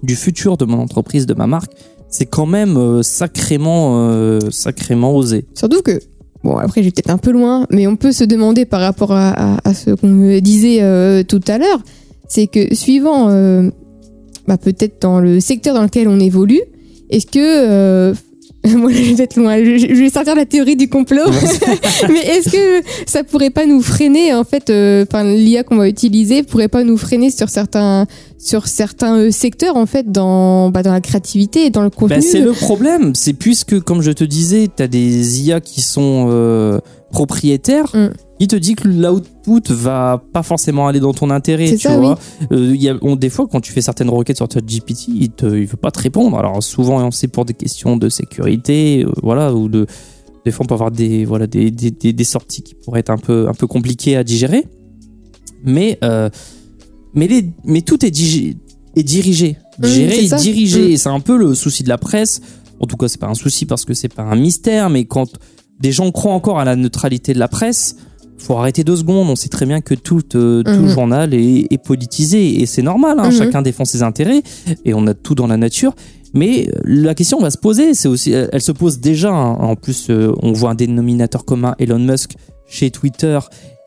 [0.01, 1.71] du futur de mon entreprise, de ma marque,
[2.09, 5.45] c'est quand même euh, sacrément, sacrément osé.
[5.55, 5.99] Surtout que,
[6.43, 9.29] bon, après, j'ai peut-être un peu loin, mais on peut se demander par rapport à,
[9.55, 11.81] à- à ce qu'on me disait euh, tout à l'heure,
[12.27, 13.69] c'est que suivant, euh,
[14.47, 16.61] bah, peut-être dans le secteur dans lequel on évolue,
[17.09, 17.39] est-ce que.
[17.39, 18.13] euh,
[18.77, 19.57] moi, je vais être loin.
[19.57, 21.23] Je, vais sortir la théorie du complot.
[22.09, 25.89] mais est-ce que ça pourrait pas nous freiner, en fait, euh, enfin, l'IA qu'on va
[25.89, 28.05] utiliser pourrait pas nous freiner sur certains,
[28.37, 32.15] sur certains euh, secteurs, en fait, dans, bah, dans la créativité et dans le contenu?
[32.15, 35.81] Bah, c'est le problème, c'est puisque, comme je te disais, tu as des IA qui
[35.81, 36.79] sont euh,
[37.13, 38.09] propriétaires, Mm.
[38.39, 42.17] qui te dit que l'output va pas forcément aller dans ton intérêt, tu ça, vois.
[42.51, 45.29] Euh, il y a, on, des fois, quand tu fais certaines requêtes sur ChatGPT, il
[45.29, 46.37] te, il veut pas te répondre.
[46.37, 49.85] Alors souvent, c'est pour des questions de sécurité, euh, voilà, ou de,
[50.43, 53.11] des fois, on peut avoir des, voilà, des, des, des, des sorties qui pourraient être
[53.11, 54.65] un peu, un peu compliquées à digérer.
[55.63, 56.29] Mais, euh,
[57.13, 58.57] mais, les, mais tout est, digi-
[58.95, 59.57] est dirigé.
[59.79, 60.81] Mm, Digéré c'est et dirigé.
[60.81, 60.91] Mm.
[60.91, 62.41] Et c'est un peu le souci de la presse.
[62.79, 65.29] En tout cas, c'est pas un souci parce que c'est pas un mystère, mais quand
[65.83, 67.97] des gens croient encore à la neutralité de la presse,
[68.39, 69.29] faut arrêter deux secondes.
[69.29, 70.87] On sait très bien que tout, euh, tout Mhm.
[70.89, 73.19] journal est, est politisé et c'est normal.
[73.19, 73.25] hein.
[73.29, 73.37] Mhm.
[73.37, 74.41] Chacun défend ses intérêts
[74.85, 75.93] et on a tout dans la nature.
[76.33, 77.93] Mais euh, la question va se poser.
[77.93, 79.29] C'est aussi, elle elle se pose déjà.
[79.31, 79.53] hein.
[79.59, 83.37] En plus, euh, on voit un dénominateur commun Elon Musk chez Twitter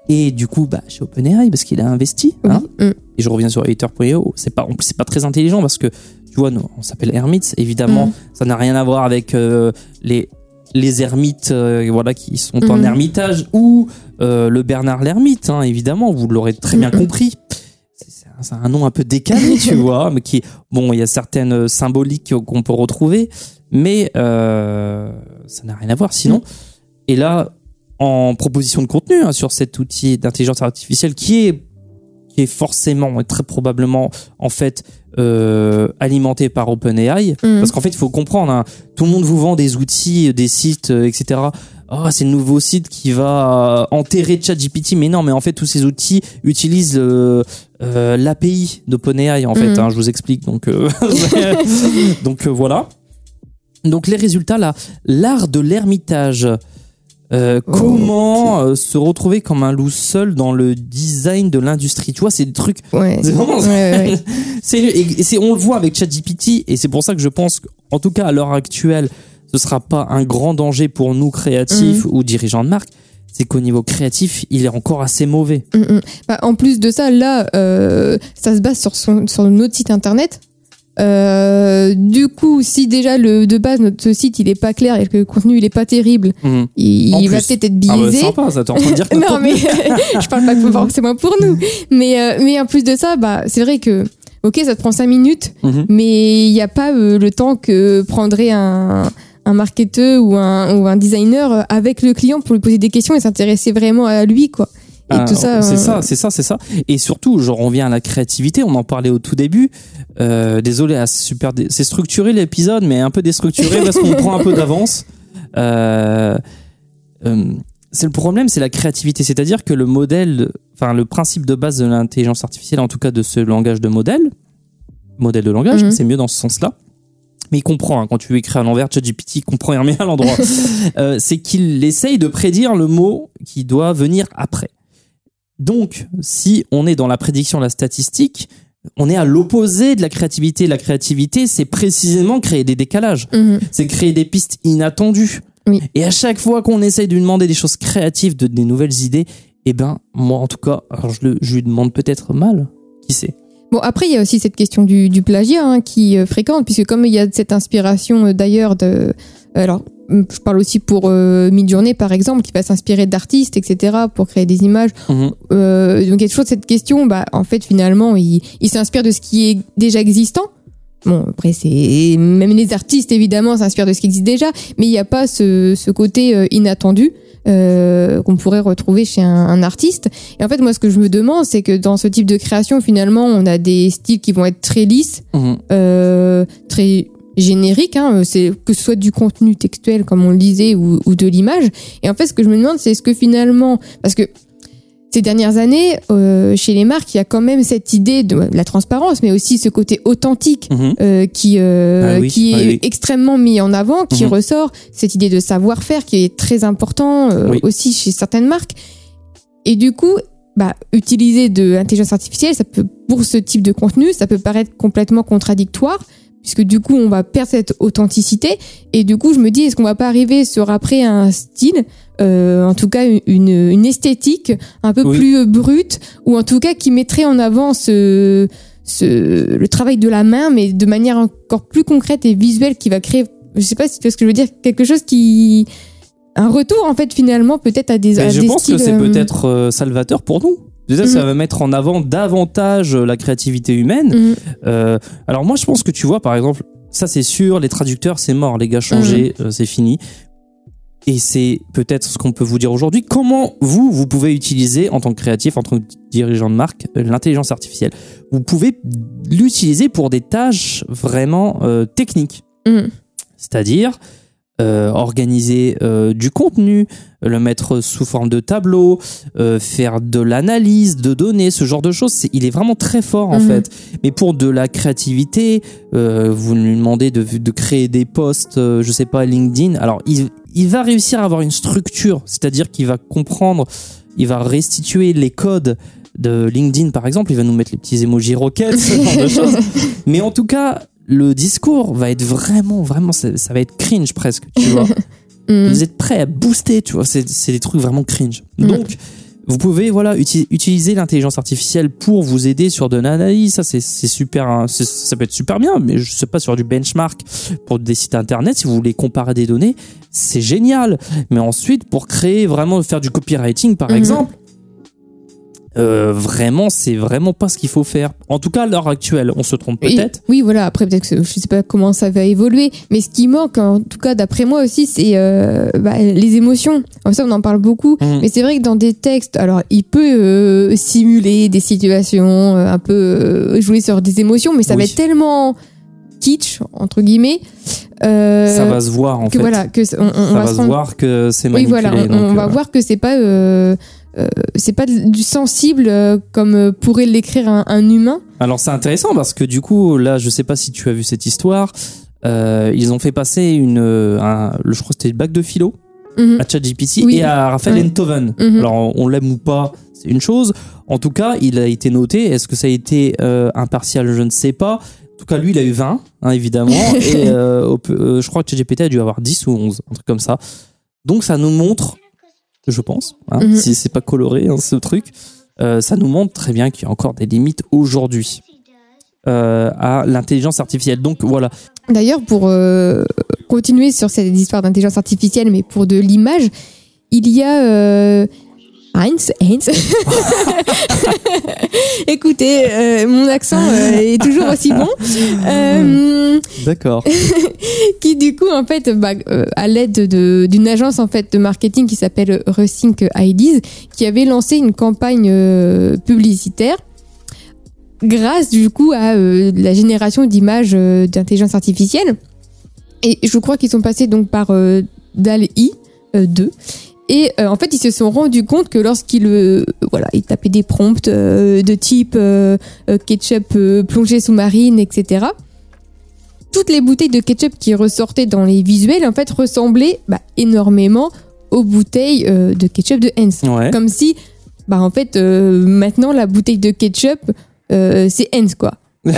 [0.08, 2.36] et du coup, bah, chez OpenAI parce qu'il a investi.
[2.44, 2.50] Oui.
[2.52, 2.62] hein.
[2.78, 2.92] Mm.
[3.18, 4.32] Et je reviens sur Hater.io.
[4.36, 7.10] C'est pas, en plus, c'est pas très intelligent parce que tu vois, nous, on s'appelle
[7.14, 7.52] Hermits.
[7.56, 8.12] Évidemment, Mhm.
[8.34, 10.28] ça n'a rien à voir avec euh, les
[10.80, 12.84] les ermites, euh, voilà, qui sont en Mhm.
[12.84, 13.88] ermitage ou
[14.20, 15.50] euh, le Bernard l'ermite.
[15.50, 16.98] hein, évidemment, vous l'aurez très bien Mhm.
[16.98, 17.34] compris.
[17.94, 21.52] C'est- un, nom un peu décalé, tu vois, mais qui, bon, il y a certaines
[21.52, 23.30] euh, symboliques qu'on peut retrouver,
[23.72, 25.10] mais euh,
[25.46, 26.12] ça n'a rien à voir.
[26.12, 26.42] Sinon,
[27.08, 27.52] et là,
[27.98, 31.65] en proposition de contenu hein, sur cet outil d'intelligence artificielle qui est
[32.36, 34.82] qui est forcément et très probablement en fait
[35.18, 37.36] euh, alimenté par OpenAI.
[37.42, 37.58] Mhm.
[37.60, 40.46] parce qu'en fait il faut comprendre hein, tout le monde vous vend des outils des
[40.48, 41.40] sites euh, etc
[41.90, 44.92] oh c'est le nouveau site qui va euh, enterrer ChatGPT.
[44.96, 47.42] Mais non mais en fait tous ces outils utilisent euh,
[47.80, 49.78] l'API d'OpenAI en fait Mhm.
[49.78, 50.44] hein, je vous explique.
[50.44, 50.68] Donc
[52.24, 52.88] donc voilà.
[53.84, 56.46] Donc les résultats là l'art de l'ermitage
[57.32, 62.12] euh, Oh, comment euh, se retrouver comme un loup seul dans le design de l'industrie?
[62.12, 63.18] Tu vois c'est des trucs Ouais.
[63.22, 64.18] c'est vraiment Ouais,
[64.72, 68.10] ouais, on le voit avec ChatGPT et c'est pour ça que je pense qu'en tout
[68.10, 69.08] cas à l'heure actuelle
[69.52, 72.10] ce sera pas un grand danger pour nous créatifs Mhm.
[72.12, 72.88] ou dirigeants de marque
[73.32, 76.00] c'est qu'au niveau créatif il est encore assez mauvais Mm, mm.
[76.28, 79.90] Bah, en plus de ça, là, euh, ça se base sur, son, sur notre site
[79.90, 80.40] internet.
[80.98, 85.06] Euh, du coup, si déjà le, de base notre site il est pas clair et
[85.06, 86.66] que le contenu il est pas terrible, Mhm.
[86.76, 88.18] il, va peut-être être ah bah, biaisé.
[88.18, 89.54] sympa ça t'es en train de dire que notre non mais
[90.20, 91.58] je parle pas forcément pour nous,
[91.90, 94.04] mais euh, mais en plus de ça, bah c'est vrai que
[94.42, 95.86] ok ça te prend cinq minutes, Mhm.
[95.90, 99.10] mais il n'y a pas euh, le temps que prendrait un
[99.48, 103.14] un marketeur ou un, ou un designer avec le client pour lui poser des questions
[103.14, 104.68] et s'intéresser vraiment à lui quoi.
[105.08, 105.62] Et Ah, tout ça.
[105.62, 106.58] c'est ça, c'est ça, c'est ça.
[106.88, 108.64] Et surtout, je reviens à la créativité.
[108.64, 109.70] On en parlait au tout début.
[110.20, 114.42] Euh, désolé, super, dé- c'est structuré l'épisode, mais un peu déstructuré parce qu'on prend un
[114.42, 115.04] peu d'avance.
[115.56, 116.36] Euh,
[117.24, 117.52] euh,
[117.92, 119.22] c'est le problème, c'est la créativité.
[119.22, 123.10] C'est-à-dire que le modèle, enfin le principe de base de l'intelligence artificielle, en tout cas
[123.12, 124.30] de ce langage de modèle,
[125.18, 125.90] modèle de langage, Mhm.
[125.92, 126.74] c'est mieux dans ce sens-là.
[127.52, 130.04] Mais il comprend, hein, quand tu écris à l'envers, ChatGPT il comprend et remet à
[130.04, 130.34] l'endroit.
[130.98, 134.68] Euh, c'est qu'il essaye de prédire le mot qui doit venir après.
[135.58, 138.48] Donc, si on est dans la prédiction de la statistique,
[138.96, 140.66] on est à l'opposé de la créativité.
[140.66, 143.26] La créativité, c'est précisément créer des décalages.
[143.32, 143.58] mhm.
[143.70, 145.40] C'est créer des pistes inattendues.
[145.68, 145.80] Oui.
[145.94, 149.02] Et à chaque fois qu'on essaye de lui demander des choses créatives, de, des nouvelles
[149.02, 149.24] idées,
[149.64, 152.68] eh ben, moi, en tout cas, alors je, le- je lui demande peut-être mal.
[153.08, 153.34] Qui sait?
[153.72, 156.64] Bon, après, il y a aussi cette question du, du plagiat hein, qui est fréquente,
[156.66, 159.12] puisque comme il y a cette inspiration euh, d'ailleurs de.
[159.56, 163.96] Alors, hum, je parle aussi pour euh, Midjourney, par exemple, qui va s'inspirer d'artistes, etc.,
[164.14, 164.90] pour créer des images.
[165.08, 165.30] Mhm.
[165.52, 169.02] Euh, donc, il y a toujours cette question, bah, en fait, finalement, il, il s'inspire
[169.02, 170.44] de ce qui est déjà existant.
[171.04, 172.16] Bon, après, c'est.
[172.18, 174.46] Même les artistes, évidemment, s'inspirent de ce qui existe déjà,
[174.78, 177.12] mais il n'y a pas ce, ce côté euh, inattendu.
[177.48, 180.08] euh, qu'on pourrait retrouver chez un, un artiste.
[180.40, 182.36] Et en fait, moi, ce que je me demande, c'est que dans ce type de
[182.38, 185.58] création, finalement, on a des styles qui vont être très lisses, Mhm.
[185.70, 190.74] euh, très génériques, hein, c'est que ce soit du contenu textuel, comme on le disait,
[190.74, 191.68] ou, ou de l'image.
[192.02, 194.22] Et en fait, ce que je me demande, c'est est-ce que finalement, parce que
[195.12, 198.36] ces dernières années, euh, chez les marques, il y a quand même cette idée de,
[198.50, 200.94] de la transparence, mais aussi ce côté authentique Mhm.
[201.00, 202.78] euh, qui euh, Ah oui, qui ah est oui.
[202.82, 204.30] extrêmement mis en avant, qui Mhm.
[204.32, 207.60] ressort cette idée de savoir-faire qui est très important euh, Oui.
[207.62, 208.72] aussi chez certaines marques.
[209.64, 210.16] Et du coup,
[210.56, 214.76] bah, utiliser de l'intelligence artificielle, ça peut pour ce type de contenu, ça peut paraître
[214.76, 215.98] complètement contradictoire
[216.46, 218.50] puisque du coup on va perdre cette authenticité
[218.92, 221.84] et du coup je me dis est-ce qu'on va pas arriver sur après un style
[222.20, 224.52] euh, en tout cas une, une esthétique
[224.84, 225.18] un peu Oui.
[225.18, 228.46] plus brute ou en tout cas qui mettrait en avant ce,
[228.84, 232.90] ce le travail de la main mais de manière encore plus concrète et visuelle qui
[232.90, 233.24] va créer
[233.56, 235.66] je sais pas si tu vois ce que je veux dire quelque chose qui
[236.36, 238.92] un retour en fait finalement peut-être à des, Mais à je des pense que c'est
[238.92, 240.58] euh, peut-être euh, salvateur pour nous.
[240.88, 241.26] Déjà, ça Mhm.
[241.26, 244.14] va mettre en avant davantage euh, la créativité humaine.
[244.14, 244.34] mhm.
[244.66, 248.18] Euh, alors moi, je pense que tu vois, par exemple, ça c'est sûr, les traducteurs,
[248.18, 249.46] c'est mort, les gars, changez, Mhm.
[249.46, 249.98] euh, c'est fini.
[251.08, 253.02] Et c'est peut-être ce qu'on peut vous dire aujourd'hui.
[253.02, 256.86] Comment vous, vous pouvez utiliser en tant que créatif, en tant que dirigeant de marque,
[256.96, 257.92] euh, l'intelligence artificielle
[258.32, 258.80] Vous pouvez
[259.30, 262.42] l'utiliser pour des tâches vraiment euh, techniques.
[262.66, 262.90] Mhm.
[263.36, 263.98] C'est-à-dire
[264.60, 266.86] euh, organiser euh, du contenu,
[267.22, 268.98] le mettre sous forme de tableau,
[269.38, 272.26] euh, faire de l'analyse de données, ce genre de choses.
[272.32, 273.46] Il est vraiment très fort en Mhm.
[273.48, 273.70] fait.
[274.02, 275.62] Mais pour de la créativité,
[275.94, 279.74] euh, vous lui demandez de, de créer des posts, euh, je sais pas, LinkedIn.
[279.76, 283.66] Alors il, il va réussir à avoir une structure, c'est-à-dire qu'il va comprendre,
[284.16, 285.76] il va restituer les codes
[286.18, 289.28] de LinkedIn par exemple, il va nous mettre les petits emojis roquettes, ce genre de
[289.38, 289.56] choses.
[290.06, 294.12] Mais en tout cas, le discours va être vraiment, vraiment, ça, ça va être cringe
[294.12, 294.86] presque, tu vois.
[295.48, 295.68] Mhm.
[295.68, 297.04] Vous êtes prêts à booster, tu vois.
[297.04, 298.42] C'est des trucs vraiment cringe.
[298.58, 298.66] Mm.
[298.66, 298.96] Donc,
[299.46, 303.54] vous pouvez voilà uti- utiliser l'intelligence artificielle pour vous aider sur de l'analyse.
[303.54, 304.48] Ça, c'est c'est super.
[304.48, 307.20] hein, ça peut être super bien, mais je sais pas sur du benchmark
[307.64, 308.58] pour des sites internet.
[308.58, 309.76] Si vous voulez comparer des données,
[310.10, 310.98] c'est génial.
[311.30, 313.96] Mais ensuite, pour créer vraiment faire du copywriting, par Mhm.
[313.98, 314.34] exemple.
[315.78, 318.10] Euh, vraiment, c'est vraiment pas ce qu'il faut faire.
[318.28, 320.20] En tout cas, à l'heure actuelle, on se trompe peut-être.
[320.28, 320.66] Oui, voilà.
[320.66, 323.80] Après, peut-être que je sais pas comment ça va évoluer, mais ce qui manque, en
[323.80, 326.82] tout cas d'après moi aussi, c'est euh, bah, les émotions.
[327.04, 328.20] En ça, on en parle beaucoup, Mhm.
[328.22, 332.78] mais c'est vrai que dans des textes, alors il peut euh, simuler des situations, un
[332.78, 334.84] peu jouer sur des émotions, mais ça va Oui.
[334.84, 335.54] être tellement
[336.20, 337.40] kitsch entre guillemets.
[338.04, 339.38] euh, ça va se voir en que fait.
[339.38, 341.80] voilà, que c- on, on ça va va se rendre voir que c'est Oui, manipulé.
[341.80, 343.74] voilà, on, donc, on va euh, voir que c'est pas euh,
[344.18, 348.20] euh, c'est pas du sensible euh, comme euh, pourrait l'écrire un, un humain.
[348.40, 351.02] Alors c'est intéressant parce que du coup là je sais pas si tu as vu
[351.02, 351.72] cette histoire
[352.24, 355.42] euh, ils ont fait passer une un, le- je crois que c'était le bac de
[355.42, 355.74] philo
[356.18, 356.40] Mhm.
[356.40, 357.16] à ChatGPT Oui.
[357.18, 357.84] et à Raphaël Ouais.
[357.84, 358.34] Enthoven.
[358.38, 358.58] Mhm.
[358.60, 360.54] Alors on on l'aime ou pas c'est une chose
[360.86, 363.14] en tout cas il a été noté est-ce que ça a été
[363.54, 364.06] impartial?
[364.10, 367.26] Je ne sais pas en tout cas lui il a eu 20 hein, évidemment et
[367.26, 370.38] je crois que ChatGPT a dû avoir 10 ou 11 un truc comme ça
[371.04, 371.96] donc ça nous montre
[372.70, 373.56] je pense hein, Mhm.
[373.56, 375.12] si c'est pas coloré hein, ce truc
[375.60, 378.42] euh, ça nous montre très bien qu'il y a encore des limites aujourd'hui
[379.26, 381.00] euh, à l'intelligence artificielle.
[381.00, 381.50] Donc voilà.
[381.88, 383.04] D'ailleurs, pour euh,
[383.48, 386.48] continuer sur cette histoire d'intelligence artificielle, mais pour de l'image,
[387.10, 388.26] il y a
[388.96, 389.68] Heinz, Heinz.
[392.06, 394.88] Écoutez, euh, mon accent euh, est toujours aussi bon.
[395.46, 397.04] Euh, D'accord.
[398.00, 399.10] qui du coup en fait bah,
[399.56, 403.60] à l'aide de- d'une agence en fait de marketing qui s'appelle Rethink Ideas
[403.94, 405.30] qui avait lancé une campagne
[406.06, 406.76] publicitaire
[408.02, 412.16] grâce du coup à la génération d'images d'intelligence artificielle
[413.02, 414.50] et je crois qu'ils sont passés donc par
[415.14, 415.72] DAL-I
[416.14, 416.50] euh, 2
[417.08, 420.48] et euh, en fait ils se sont rendus compte que lorsqu'ils euh, voilà ils tapaient
[420.48, 422.18] des prompts euh, de type
[423.06, 423.56] ketchup
[423.88, 425.26] plongée sous-marine etc
[426.52, 431.10] toutes les bouteilles de ketchup qui ressortaient dans les visuels en fait ressemblaient bah, énormément
[431.50, 433.42] aux bouteilles de ketchup de Heinz.
[433.44, 433.70] Ouais.
[433.70, 434.16] Comme si,
[434.66, 437.20] bah en fait, maintenant la bouteille de ketchup,
[437.70, 438.74] c'est Heinz quoi.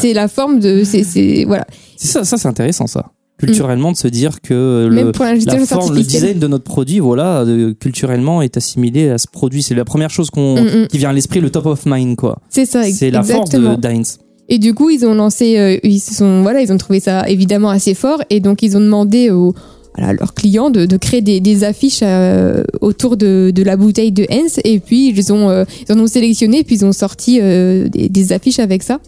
[0.00, 1.66] C'est la forme de, c'est, c'est voilà.
[1.96, 3.10] Ça, ça c'est intéressant ça.
[3.38, 5.06] Culturellement de se dire que le,
[5.46, 7.44] la forme, le design de notre produit, voilà,
[7.80, 9.64] culturellement est assimilé à ce produit.
[9.64, 10.86] C'est la première chose qu'on Mm, mm.
[10.88, 12.38] qui vient à l'esprit, le top of mind quoi.
[12.48, 14.04] C'est ça, C'est la force de Dines.
[14.48, 17.28] Et du coup, ils ont lancé, euh, ils se sont, voilà, ils ont trouvé ça
[17.28, 19.54] évidemment assez fort, et donc ils ont demandé aux,
[19.96, 24.12] voilà, leurs clients de, de créer des, des affiches euh, autour de, de la bouteille
[24.12, 27.38] de Heinz, et puis ils ont, euh, ils en ont sélectionné, puis ils ont sorti
[27.40, 29.00] euh, des, des affiches avec ça.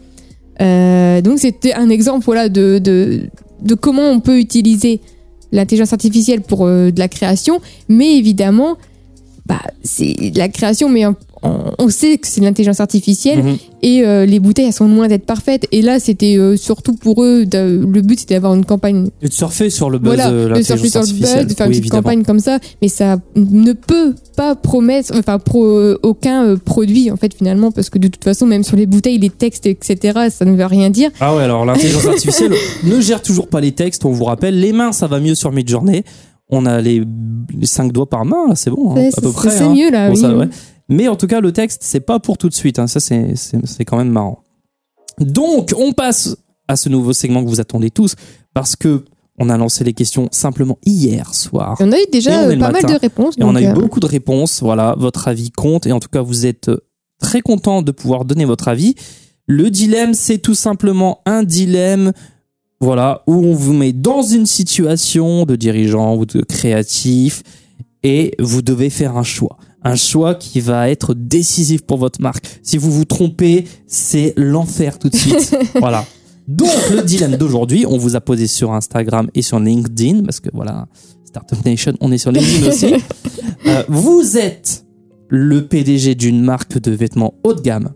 [0.60, 3.22] Donc c'était un exemple, voilà, de, de,
[3.64, 5.00] de comment on peut utiliser
[5.52, 8.76] l'intelligence artificielle pour euh, de la création, mais évidemment,
[9.46, 11.04] bah, c'est la création, mais
[11.44, 13.56] en- on sait que c'est de l'intelligence artificielle Mhm.
[13.82, 17.22] et euh, les bouteilles elles sont loin d'être parfaites et là c'était euh, surtout pour
[17.22, 20.48] eux le but c'était d'avoir une campagne Et de surfer sur le buzz voilà de
[20.54, 21.46] de surfer sur le buzz artificielle.
[21.46, 22.02] de faire une petite évidemment.
[22.02, 27.10] campagne comme ça mais ça ne peut pas promettre enfin pro, euh, aucun euh, produit
[27.10, 30.28] en fait finalement parce que de toute façon même sur les bouteilles les textes etc
[30.30, 32.52] ça ne veut rien dire Ah ouais, alors l'intelligence artificielle
[32.84, 34.58] ne gère toujours pas les textes, on vous rappelle.
[34.58, 36.02] Les mains, ça va mieux sur Midjourney.
[36.50, 37.02] On a les,
[37.58, 39.50] les cinq doigts par main, c'est bon, hein, à peu près.
[39.50, 39.74] c'est hein.
[39.74, 40.20] mieux là Bon, oui.
[40.20, 40.48] ça, ouais.
[40.88, 42.78] Mais en tout cas, le texte, c'est pas pour tout de suite.
[42.78, 42.86] hein.
[42.86, 44.40] Ça, c'est- c'est c'est quand même marrant.
[45.18, 46.36] Donc, on passe
[46.68, 48.14] à ce nouveau segment que vous attendez tous
[48.52, 49.04] parce que
[49.38, 51.76] on a lancé les questions simplement hier soir.
[51.80, 53.34] On a eu déjà pas mal de réponses.
[53.36, 54.62] Et on a eu euh, beaucoup de réponses.
[54.62, 55.86] Voilà, votre avis compte.
[55.86, 56.70] Et en tout cas, vous êtes
[57.20, 58.94] très content de pouvoir donner votre avis.
[59.46, 62.12] Le dilemme, c'est tout simplement un dilemme.
[62.80, 67.42] Voilà, où on vous met dans une situation de dirigeant ou de créatif
[68.02, 69.56] et vous devez faire un choix.
[69.84, 72.60] Un choix qui va être décisif pour votre marque.
[72.62, 75.56] Si vous vous trompez, c'est l'enfer tout de suite.
[75.78, 76.04] voilà.
[76.48, 80.50] Donc, le dilemme d'aujourd'hui, on vous a posé sur Instagram et sur LinkedIn, parce que
[80.52, 80.86] voilà,
[81.24, 82.94] Startup Nation, on est sur LinkedIn aussi.
[83.66, 84.84] Euh, vous êtes
[85.28, 87.92] le PDG d'une marque de vêtements haut de gamme.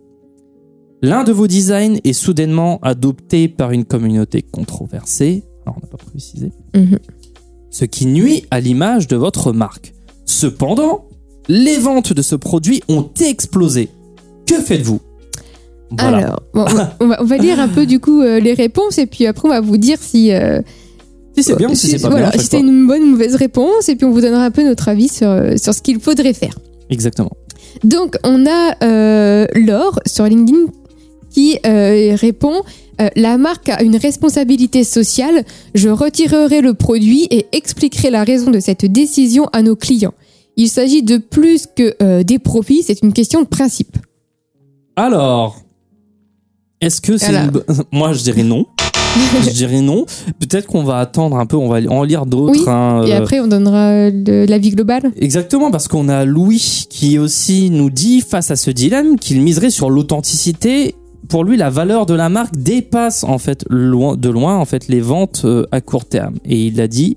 [1.02, 5.44] L'un de vos designs est soudainement adopté par une communauté controversée.
[5.64, 6.52] Alors, on n'a pas précisé.
[6.74, 6.98] Mhm.
[7.70, 9.94] Ce qui nuit à l'image de votre marque.
[10.24, 11.07] Cependant,
[11.48, 13.88] les ventes de ce produit ont explosé.
[14.46, 15.00] Que faites-vous?
[15.90, 16.18] Voilà.
[16.18, 16.66] Alors, bon,
[17.00, 19.50] on, va, on lire un peu du coup euh, les réponses et puis après on
[19.50, 20.60] va vous dire si, euh,
[21.34, 22.40] si c'est bien ou si c'est pas voilà, bien.
[22.40, 24.88] si c'est une bonne ou mauvaise réponse et puis on vous donnera un peu notre
[24.88, 26.58] avis sur, euh, sur ce qu'il faudrait faire.
[26.90, 27.30] Exactement.
[27.84, 30.66] Donc on a euh, Laure sur LinkedIn
[31.30, 32.62] qui répond
[33.14, 35.44] La marque a une responsabilité sociale.
[35.74, 40.14] Je retirerai le produit et expliquerai la raison de cette décision à nos clients.
[40.58, 43.96] Il s'agit de plus que euh, des profits, c'est une question de principe.
[44.96, 45.56] Alors,
[46.80, 47.44] est-ce que c'est Voilà.
[47.44, 48.66] une Moi, je dirais non.
[49.42, 50.04] je dirais non.
[50.40, 52.58] Peut-être qu'on va attendre un peu, on va en lire d'autres.
[52.58, 55.12] Oui, hein, Et euh, après on donnera le- l'avis global.
[55.16, 59.70] Exactement, parce qu'on a Louis qui aussi nous dit, face à ce dilemme, qu'il miserait
[59.70, 60.94] sur l'authenticité.
[61.28, 64.88] Pour lui, la valeur de la marque dépasse en fait loin, de loin en fait
[64.88, 66.34] les ventes euh, à court terme.
[66.44, 67.16] Et il a dit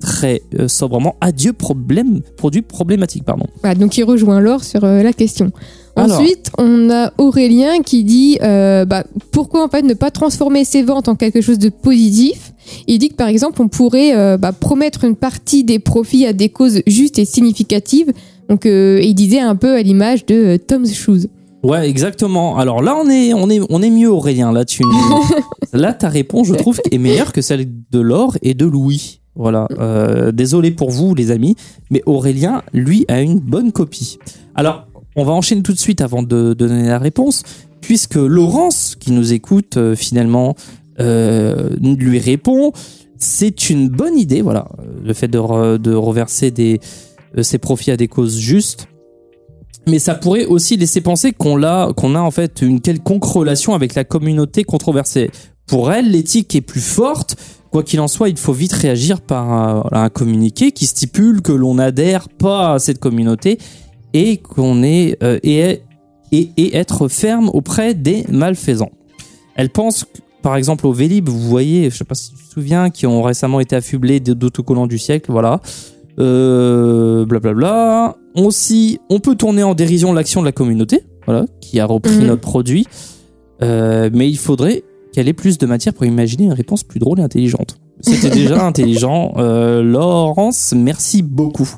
[0.00, 3.46] très euh, sobrement adieu problème produit problématique pardon.
[3.78, 5.50] Donc il rejoint Laure sur euh, la question.
[5.96, 6.20] Alors.
[6.20, 10.82] Ensuite, on a Aurélien qui dit euh, bah, pourquoi en fait ne pas transformer ses
[10.82, 12.52] ventes en quelque chose de positif?
[12.86, 16.50] Il dit que par exemple on pourrait bah, promettre une partie des profits à des
[16.50, 18.12] causes justes et significatives.
[18.48, 21.26] Donc il disait un peu à l'image de Tom's Shoes.
[21.62, 22.56] Ouais, exactement.
[22.56, 24.52] Alors là, on est, on est, on est mieux, Aurélien.
[24.52, 24.82] Là, tu,
[25.72, 29.17] là, ta réponse, je trouve, est meilleure que celle de Laure et de Louis.
[29.38, 29.68] Voilà.
[29.78, 31.54] Euh, désolé pour vous, les amis,
[31.90, 34.18] mais Aurélien, lui, a une bonne copie.
[34.54, 37.44] Alors, on va enchaîner tout de suite avant de, de donner la réponse,
[37.80, 40.54] puisque Laurence, qui nous écoute, euh, finalement,
[41.00, 42.72] euh, lui répond.
[43.16, 44.68] C'est une bonne idée, voilà,
[45.02, 46.80] le fait de, re- de reverser des,
[47.40, 48.88] ses profits à des causes justes
[49.86, 53.74] mais ça pourrait aussi laisser penser qu'on a, qu'on a en fait une quelconque relation
[53.74, 55.30] avec la communauté controversée.
[55.68, 57.36] Pour elle, l'éthique est plus forte.
[57.70, 61.52] Quoi qu'il en soit, il faut vite réagir par un, un communiqué qui stipule que
[61.52, 63.58] l'on n'adhère pas à cette communauté
[64.14, 65.82] et qu'on est euh, et,
[66.32, 68.90] et, et être ferme auprès des malfaisants.
[69.54, 70.06] Elle pense,
[70.40, 73.22] par exemple, au Vélib, vous voyez, je sais pas si tu te souviens, qui ont
[73.22, 75.60] récemment été affublés d'autocollants du siècle, voilà.
[76.18, 78.16] Euh, blablabla.
[78.34, 82.26] Aussi, on peut tourner en dérision l'action de la communauté, voilà, qui a repris Mhm.
[82.26, 82.86] notre produit.
[83.62, 87.20] Euh, mais il faudrait qu'elle ait plus de matière pour imaginer une réponse plus drôle
[87.20, 87.78] et intelligente.
[88.00, 89.32] C'était déjà intelligent.
[89.38, 91.68] Euh, Laurence, merci beaucoup.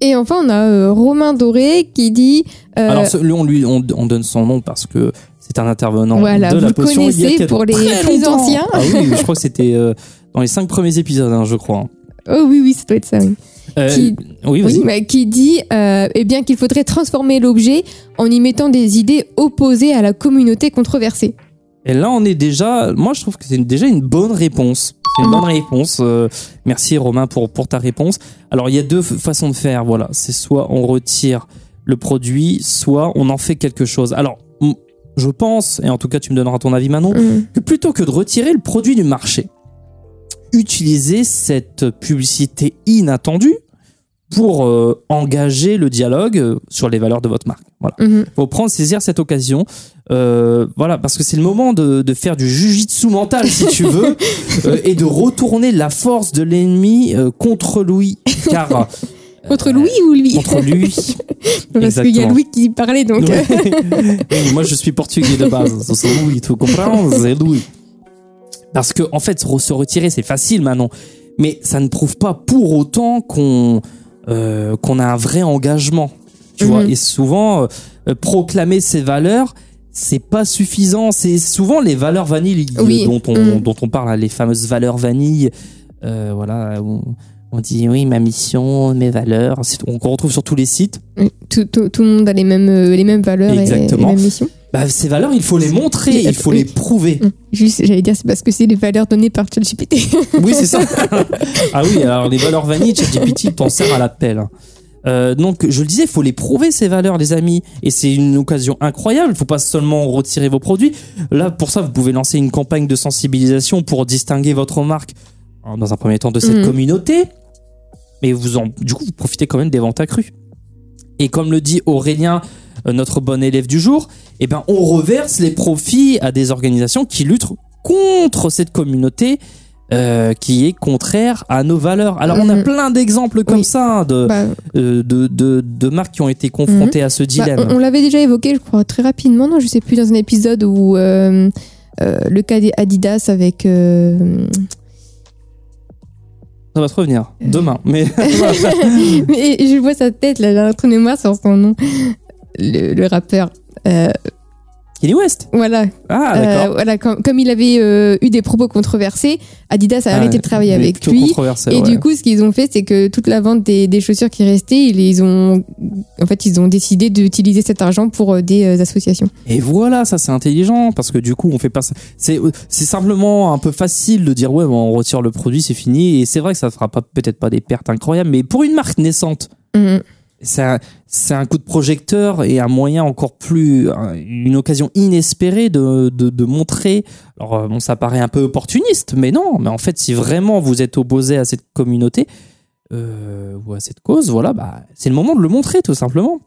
[0.00, 2.44] Et enfin on a euh, Romain Doré qui dit
[2.78, 5.66] euh, Alors, ce- lui, on, lui, on, on donne son nom parce que c'est un
[5.66, 7.02] intervenant Voilà, de vous la le potion.
[7.10, 8.40] il y a connaissez pour les très plus longtemps.
[8.40, 8.66] anciens.
[8.72, 9.92] Ah oui, je crois que c'était euh,
[10.34, 11.84] dans les cinq premiers épisodes, hein, je crois.
[12.30, 13.18] oh oui oui ça doit être ça.
[13.18, 13.34] Oui.
[13.78, 14.16] Euh, Qui-
[14.46, 14.78] Oui, vas-y.
[14.78, 17.84] Oui, mais qui dit euh, eh bien qu'il faudrait transformer l'objet
[18.18, 21.34] en y mettant des idées opposées à la communauté controversée.
[21.86, 22.92] Et là, on est déjà.
[22.92, 24.94] Moi, je trouve que c'est déjà une bonne réponse.
[25.16, 25.98] C'est une bonne réponse.
[26.00, 26.28] Euh,
[26.64, 28.18] merci Romain pour, pour ta réponse.
[28.50, 29.84] Alors, il y a deux façons de faire.
[29.84, 31.46] Voilà, c'est soit on retire
[31.84, 34.12] le produit, soit on en fait quelque chose.
[34.12, 34.38] Alors,
[35.16, 37.46] je pense, et en tout cas, tu me donneras ton avis, Manon, Mhm.
[37.52, 39.48] que plutôt que de retirer le produit du marché,
[40.52, 43.56] utiliser cette publicité inattendue
[44.34, 47.62] pour euh, engager le dialogue euh, sur les valeurs de votre marque.
[47.80, 48.26] Voilà Mhm.
[48.36, 49.64] faut prendre saisir cette occasion
[50.12, 53.84] Euh, voilà parce que c'est le moment de, de faire du jujitsu mental si tu
[53.84, 54.16] veux
[54.66, 58.18] euh, et de retourner la force de l'ennemi euh, contre lui
[58.50, 58.88] car
[59.48, 60.34] Contre Louis ou lui?
[60.34, 60.92] contre lui
[61.72, 62.28] Parce qu'il y a.
[62.28, 63.22] Louis qui parlait donc.
[64.52, 67.08] moi je suis portugais de base c'est Louis tu comprends?
[67.10, 67.62] C'est Louis
[68.74, 70.90] parce que en fait se se retirer c'est facile maintenant
[71.38, 73.80] mais ça ne prouve pas pour autant qu'on
[74.30, 76.10] euh, qu'on a un vrai engagement
[76.56, 76.90] tu vois Mhm.
[76.90, 77.62] et souvent
[78.08, 79.54] euh, proclamer ses valeurs
[79.92, 83.04] c'est pas suffisant c'est souvent les valeurs vanille Oui.
[83.04, 83.60] dont on Mhm.
[83.60, 85.50] dont on parle hein, les fameuses valeurs vanille
[86.04, 86.80] euh, voilà
[87.52, 89.60] On dit oui, ma mission, mes valeurs.
[89.86, 91.00] On retrouve sur tous les sites.
[91.18, 94.08] Oui, Tout, tout, tout le monde a les mêmes, euh, les mêmes valeurs et Exactement.
[94.10, 94.48] les mêmes missions.
[94.72, 96.58] Bah, ces valeurs, il faut les montrer, Oui, il faut oui.
[96.58, 97.18] les prouver.
[97.20, 97.32] Hum.
[97.52, 99.96] Juste, j'allais dire, c'est parce que c'est les valeurs données par ChatGPT.
[100.44, 100.78] Oui, c'est ça.
[101.72, 104.44] ah oui, alors les valeurs vanille, ChatGPT t'en sert à l'appel.
[105.08, 108.14] Euh, donc, je le disais, il faut les prouver ces valeurs, les amis, et c'est
[108.14, 109.32] une occasion incroyable.
[109.32, 110.92] Il faut pas seulement retirer vos produits.
[111.32, 115.14] Là, pour ça, vous pouvez lancer une campagne de sensibilisation pour distinguer votre marque
[115.64, 116.64] hein, dans un premier temps de cette Mhm.
[116.66, 117.24] communauté,
[118.22, 120.32] mais vous en, du coup, vous profitez quand même des ventes accrues.
[121.18, 122.40] Et comme le dit Aurélien,
[122.88, 124.08] euh, notre bon élève du jour,
[124.40, 127.46] eh ben, on reverse les profits à des organisations qui luttent
[127.82, 129.38] contre cette communauté
[129.92, 132.22] euh, qui est contraire à nos valeurs.
[132.22, 132.62] Alors, on a Mhm.
[132.62, 133.64] plein d'exemples comme Oui.
[133.64, 134.44] ça hein, de, Bah,
[134.76, 137.66] euh, de, de, de marques qui ont été confrontées à ce bah, dilemme.
[137.68, 140.14] on on l'avait déjà évoqué, je crois, très rapidement, non Je sais plus, dans un
[140.14, 141.50] épisode où euh,
[142.00, 143.66] le cas des Adidas avec.
[146.74, 147.78] Ça va te revenir demain.
[147.84, 151.74] Mais Mais je vois sa tête, là, j'ai un trou de mémoire sur son nom.
[152.58, 153.50] Le, le rappeur.
[153.88, 154.10] Euh,
[155.00, 155.48] Kanye West.
[155.52, 159.38] voilà, Ah, Euh, voilà comme, comme il avait euh, eu des propos controversés,
[159.70, 161.32] Adidas a arrêté de travailler Ah, avec lui.
[161.70, 161.82] Et ouais.
[161.82, 164.44] du coup, ce qu'ils ont fait, c'est que toute la vente des, des chaussures qui
[164.44, 165.64] restaient, ils, ont,
[166.20, 169.28] en fait, ils ont décidé d'utiliser cet argent pour euh, des associations.
[169.46, 171.94] Et voilà, ça c'est intelligent parce que du coup on fait pas ça.
[172.16, 172.38] C'est
[172.68, 176.20] c'est simplement un peu facile de dire ouais bon, on retire le produit c'est fini
[176.22, 178.74] et c'est vrai que ça fera pas peut-être pas des pertes incroyables mais pour une
[178.74, 180.00] marque naissante Mhm.
[180.42, 186.08] C'est un, coup de projecteur et un moyen encore plus un- une occasion inespérée de,
[186.08, 187.04] de, de montrer.
[187.38, 190.60] Alors euh, bon ça paraît un peu opportuniste mais non mais en fait si vraiment
[190.60, 192.26] vous êtes opposé à cette communauté
[192.92, 196.40] euh, ou à cette cause voilà bah c'est le moment de le montrer tout simplement.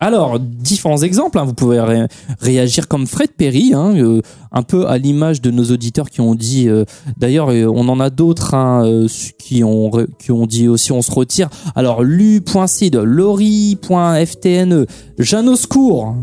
[0.00, 2.06] Alors, différents exemples, hein, vous pouvez ré-
[2.40, 6.34] réagir comme Fred Perry, hein, euh, un peu à l'image de nos auditeurs qui ont
[6.34, 6.84] dit, euh,
[7.18, 9.06] d'ailleurs euh, on en a d'autres hein,
[9.38, 11.50] qui, ont, qui ont dit aussi on se retire.
[11.74, 14.86] Alors, lu.cid, lori.ftne,
[15.18, 16.14] Janoscourt,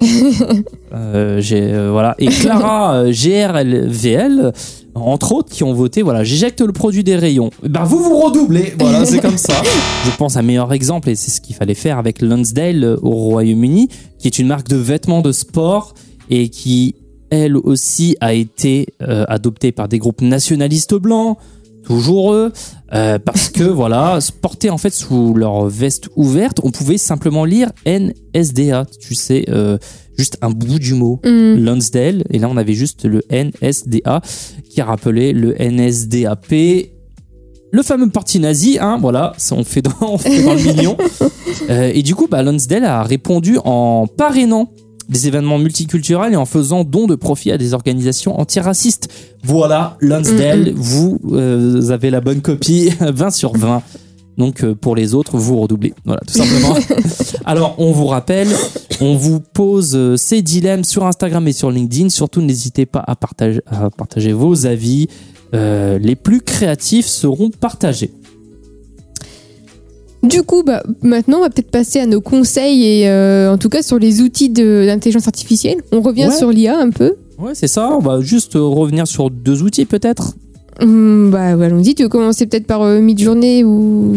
[0.92, 4.52] euh, j'ai, euh, voilà, et Clara euh, GRLVL,
[4.94, 7.50] entre autres, qui ont voté, voilà, j'éjecte le produit des rayons.
[7.62, 9.54] Ben, vous vous redoublez, voilà, c'est comme ça.
[10.04, 13.10] Je pense un meilleur exemple, et c'est ce qu'il fallait faire avec Lonsdale euh, au
[13.10, 13.88] Royaume-Uni,
[14.18, 15.94] qui est une marque de vêtements de sport
[16.30, 16.94] et qui,
[17.30, 21.38] elle aussi, a été euh, adoptée par des groupes nationalistes blancs,
[21.84, 22.52] toujours eux,
[22.92, 27.44] euh, parce que voilà, se porter en fait sous leur veste ouverte, on pouvait simplement
[27.44, 29.78] lire NSDA, tu sais, euh,
[30.18, 31.20] juste un bout du mot.
[31.24, 31.64] Mhm.
[31.64, 34.20] Lonsdale, et là on avait juste le NSDA
[34.68, 36.52] qui rappelait le NSDAP,
[37.74, 40.96] le fameux parti nazi, hein, voilà, ça, on fait dans, on fait dans le mignon.
[41.70, 44.70] Euh, et du coup, bah, Lonsdale a répondu en parrainant
[45.08, 49.08] des événements multiculturels et en faisant don de profit à des organisations antiracistes.
[49.42, 53.82] Voilà, Lonsdale, vous, euh, vous avez la bonne copie, 20 sur 20.
[54.36, 55.94] Donc euh, pour les autres, vous redoublez.
[56.04, 56.76] Voilà, tout simplement.
[57.44, 58.48] Alors, on vous rappelle,
[59.00, 62.08] on vous pose euh, ces dilemmes sur Instagram et sur LinkedIn.
[62.08, 65.08] Surtout, n'hésitez pas à partager, à partager vos avis.
[65.54, 68.12] Euh, les plus créatifs seront partagés.
[70.24, 73.68] Du coup, bah, maintenant, on va peut-être passer à nos conseils et euh, en tout
[73.68, 75.78] cas sur les outils de- d'intelligence artificielle.
[75.92, 76.36] On revient Ouais.
[76.36, 77.14] sur l'IA un peu.
[77.38, 77.90] Ouais, c'est ça.
[77.92, 80.34] On va juste euh, revenir sur deux outils peut-être.
[80.80, 81.94] Hum, bah, allons-y.
[81.94, 84.16] Tu veux commencer peut-être par euh, mid-journée ou?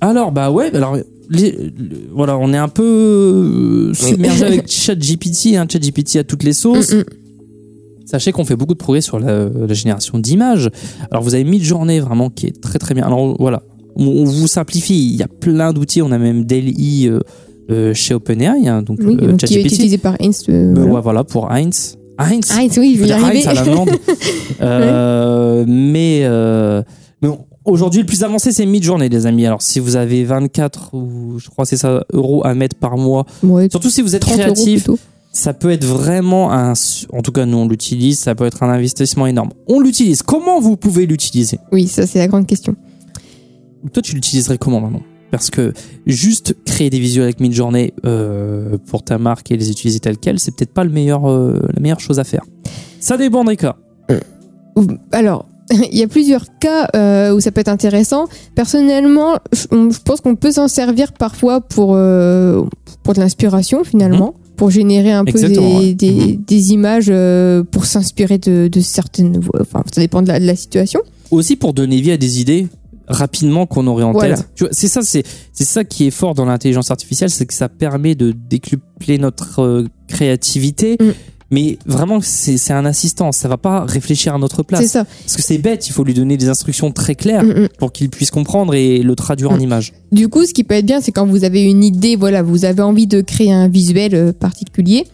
[0.00, 0.96] Alors, bah ouais, alors.
[1.30, 1.70] les- le-
[2.14, 5.56] voilà, on est un peu euh, submergé avec ChatGPT.
[5.56, 6.94] Hein, ChatGPT à toutes les sauces.
[8.06, 10.70] Sachez qu'on fait beaucoup de progrès sur la, la génération d'images.
[11.10, 13.04] Alors vous avez Midjourney vraiment qui est très très bien.
[13.06, 13.62] Alors voilà,
[13.98, 15.10] on, on vous simplifie.
[15.10, 16.02] Il y a plein d'outils.
[16.02, 17.20] On a même DALL-E euh,
[17.70, 20.44] euh, chez OpenAI, hein, donc, Oui, euh, donc, qui est utilisé par Heinz.
[20.48, 20.92] euh, voilà.
[20.92, 21.96] ouais, voilà pour Heinz.
[22.18, 22.50] Heinz.
[22.50, 23.38] Heinz, oui, je vais y arriver.
[23.38, 23.90] Heinz à l'allemande.
[24.60, 26.24] Euh, Mais,
[27.64, 29.46] aujourd'hui, le plus avancé, c'est Midjourney, les amis.
[29.46, 33.26] Alors, si vous avez 24 ou je crois c'est ça euros à mettre par mois,
[33.42, 34.88] Ouais, surtout si vous êtes 30 euros créatif,
[35.32, 36.72] ça peut être vraiment un,
[37.12, 39.50] en tout cas nous on l'utilise, ça peut être un investissement énorme.
[39.66, 40.22] On l'utilise.
[40.22, 41.58] Comment vous pouvez l'utiliser?
[41.70, 42.74] Oui, ça, c'est la grande question.
[43.92, 45.72] Toi, tu l'utiliserais comment maintenant Parce que
[46.06, 50.38] juste créer des visuels avec Midjourney euh, pour ta marque et les utiliser tels quels,
[50.38, 52.44] c'est peut-être pas le meilleur, euh, la meilleure chose à faire.
[53.00, 53.76] Ça dépend des cas.
[55.12, 55.46] Alors,
[55.92, 58.26] il y a plusieurs cas euh, où ça peut être intéressant.
[58.54, 62.62] Personnellement, je pense qu'on peut s'en servir parfois pour, euh,
[63.02, 65.48] pour de l'inspiration finalement, pour générer un peu Mhm.
[65.52, 65.94] Des, ouais.
[65.94, 66.44] des, Mhm.
[66.46, 69.40] des images euh, pour s'inspirer de, de certaines.
[69.60, 71.00] Enfin, ça dépend de la, de la situation.
[71.30, 72.68] Aussi pour donner vie à des idées
[73.08, 74.36] rapidement qu'on aurait en Voilà.
[74.36, 74.68] tête.
[74.72, 78.14] C'est ça, c'est c'est ça qui est fort dans l'intelligence artificielle, c'est que ça permet
[78.14, 80.96] de décupler notre euh, créativité.
[81.00, 81.12] Mm.
[81.50, 83.32] Mais vraiment, c'est c'est un assistant.
[83.32, 84.86] Ça va pas réfléchir à notre C'est place.
[84.86, 85.04] ça.
[85.04, 85.88] Parce que c'est bête.
[85.88, 87.68] Il faut lui donner des instructions très claires Mm, mm.
[87.78, 89.60] pour qu'il puisse comprendre et le traduire en Mm.
[89.62, 89.92] image.
[90.12, 92.66] Du coup, ce qui peut être bien, c'est quand vous avez une idée, voilà, vous
[92.66, 95.06] avez envie de créer un visuel euh, particulier,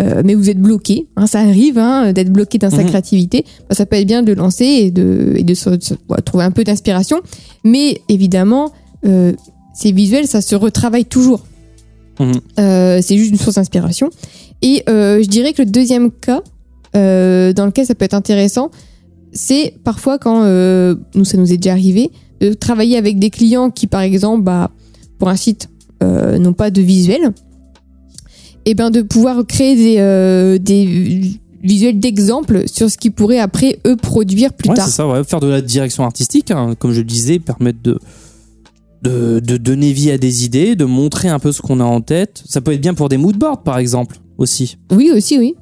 [0.00, 1.06] euh, mais vous êtes bloqué.
[1.16, 2.88] hein, ça arrive hein, d'être bloqué dans sa Mhm.
[2.88, 3.44] créativité.
[3.68, 6.44] Bah, ça peut être bien de lancer et de, et de se- se- voilà, trouver
[6.44, 7.20] un peu d'inspiration.
[7.64, 8.72] Mais évidemment,
[9.06, 9.32] euh,
[9.74, 11.44] ces visuels, ça se retravaille toujours.
[12.20, 12.32] Mhm.
[12.58, 14.10] Euh, c'est juste une source d'inspiration.
[14.62, 16.42] Et je dirais que le deuxième cas,
[16.94, 18.70] dans lequel ça peut être intéressant,
[19.32, 20.40] c'est parfois quand
[21.14, 24.70] nous, ça nous est déjà arrivé, de travailler avec des clients qui, par exemple, bah,
[25.18, 25.68] pour un site,
[26.02, 27.32] n'ont pas de visuel,
[28.66, 33.78] et ben de pouvoir créer des, euh, des visuels d'exemple sur ce qu'ils pourraient après
[33.86, 34.86] eux produire plus Ouais, tard.
[34.86, 35.24] c'est ça, ouais.
[35.24, 37.98] Faire de la direction artistique, hein, comme je le disais, permettre de,
[39.02, 42.00] de, de donner vie à des idées, de montrer un peu ce qu'on a en
[42.00, 42.42] tête.
[42.46, 44.76] Ça peut être bien pour des moodboards, par exemple, aussi.
[44.92, 45.54] Oui, aussi, oui.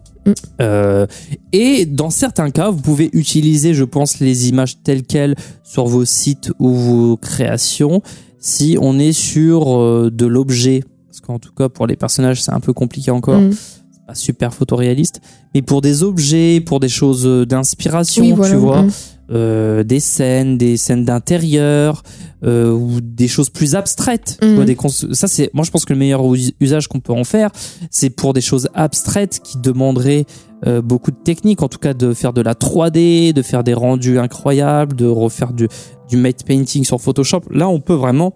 [0.60, 1.06] Euh,
[1.52, 5.34] et dans certains cas, vous pouvez utiliser, je pense, les images telles quelles
[5.64, 8.02] sur vos sites ou vos créations
[8.38, 10.84] si on est sur euh, de l'objet.
[11.12, 13.38] Parce qu'en tout cas, pour les personnages, c'est un peu compliqué encore.
[13.38, 13.52] Mm.
[13.52, 15.20] C'est pas super photoréaliste.
[15.54, 18.54] Mais pour des objets, pour des choses euh, d'inspiration, Oui, voilà.
[18.54, 18.90] tu vois, Mm.
[19.32, 22.02] euh, des scènes, des scènes d'intérieur
[22.44, 24.38] euh, ou des choses plus abstraites.
[24.40, 27.00] tu vois, des cons- ça c'est, moi je pense que le meilleur us- usage qu'on
[27.00, 27.50] peut en faire,
[27.90, 30.24] c'est pour des choses abstraites qui demanderaient
[30.66, 33.74] euh, beaucoup de technique, en tout cas de faire de la 3D, de faire des
[33.74, 35.68] rendus incroyables, de refaire du,
[36.08, 37.42] du matte painting sur Photoshop.
[37.50, 38.34] Là, on peut vraiment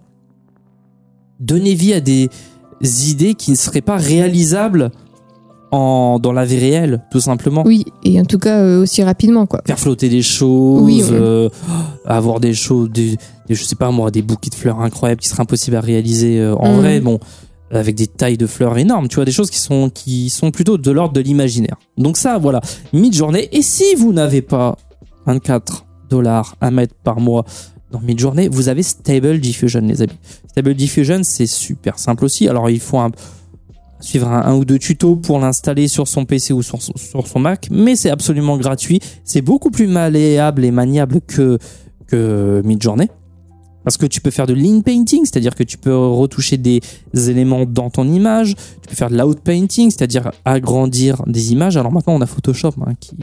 [1.39, 2.29] donner vie à des
[2.81, 4.91] idées qui ne seraient pas réalisables
[5.71, 9.45] en, dans la vie réelle, tout simplement Oui, et en tout cas euh, aussi rapidement,
[9.45, 9.61] quoi.
[9.65, 11.49] faire flotter des choses, Oui, euh,
[12.05, 13.17] avoir des choses, des,
[13.47, 16.39] des- je sais pas moi, des bouquets de fleurs incroyables qui seraient impossibles à réaliser
[16.39, 16.79] euh, en Mhm.
[16.79, 17.19] vrai, bon,
[17.69, 20.77] avec des tailles de fleurs énormes, tu vois, des choses qui sont qui sont plutôt
[20.77, 21.75] de l'ordre de l'imaginaire.
[21.97, 22.61] Donc ça, voilà,
[22.93, 23.49] mid-journée.
[23.51, 24.77] Et si vous n'avez pas
[25.25, 27.43] 24 dollars à mettre par mois
[27.91, 30.17] dans mid-journée, vous avez Stable Diffusion, les amis.
[30.49, 32.47] Stable Diffusion, c'est super simple aussi.
[32.47, 32.99] Alors il faut
[33.99, 37.95] suivre un, ou deux tutos pour l'installer sur son PC ou sur, son- Mac, mais
[37.95, 38.99] c'est absolument gratuit.
[39.23, 41.57] C'est beaucoup plus malléable et maniable que,
[42.07, 43.09] que Midjourney.
[43.83, 46.81] Parce que tu peux faire de lean painting, c'est-à-dire que tu peux retoucher des
[47.29, 48.55] éléments dans ton image.
[48.81, 51.77] Tu peux faire de l'out painting, c'est-à-dire agrandir des images.
[51.77, 53.15] Alors maintenant, on a Photoshop hein, qui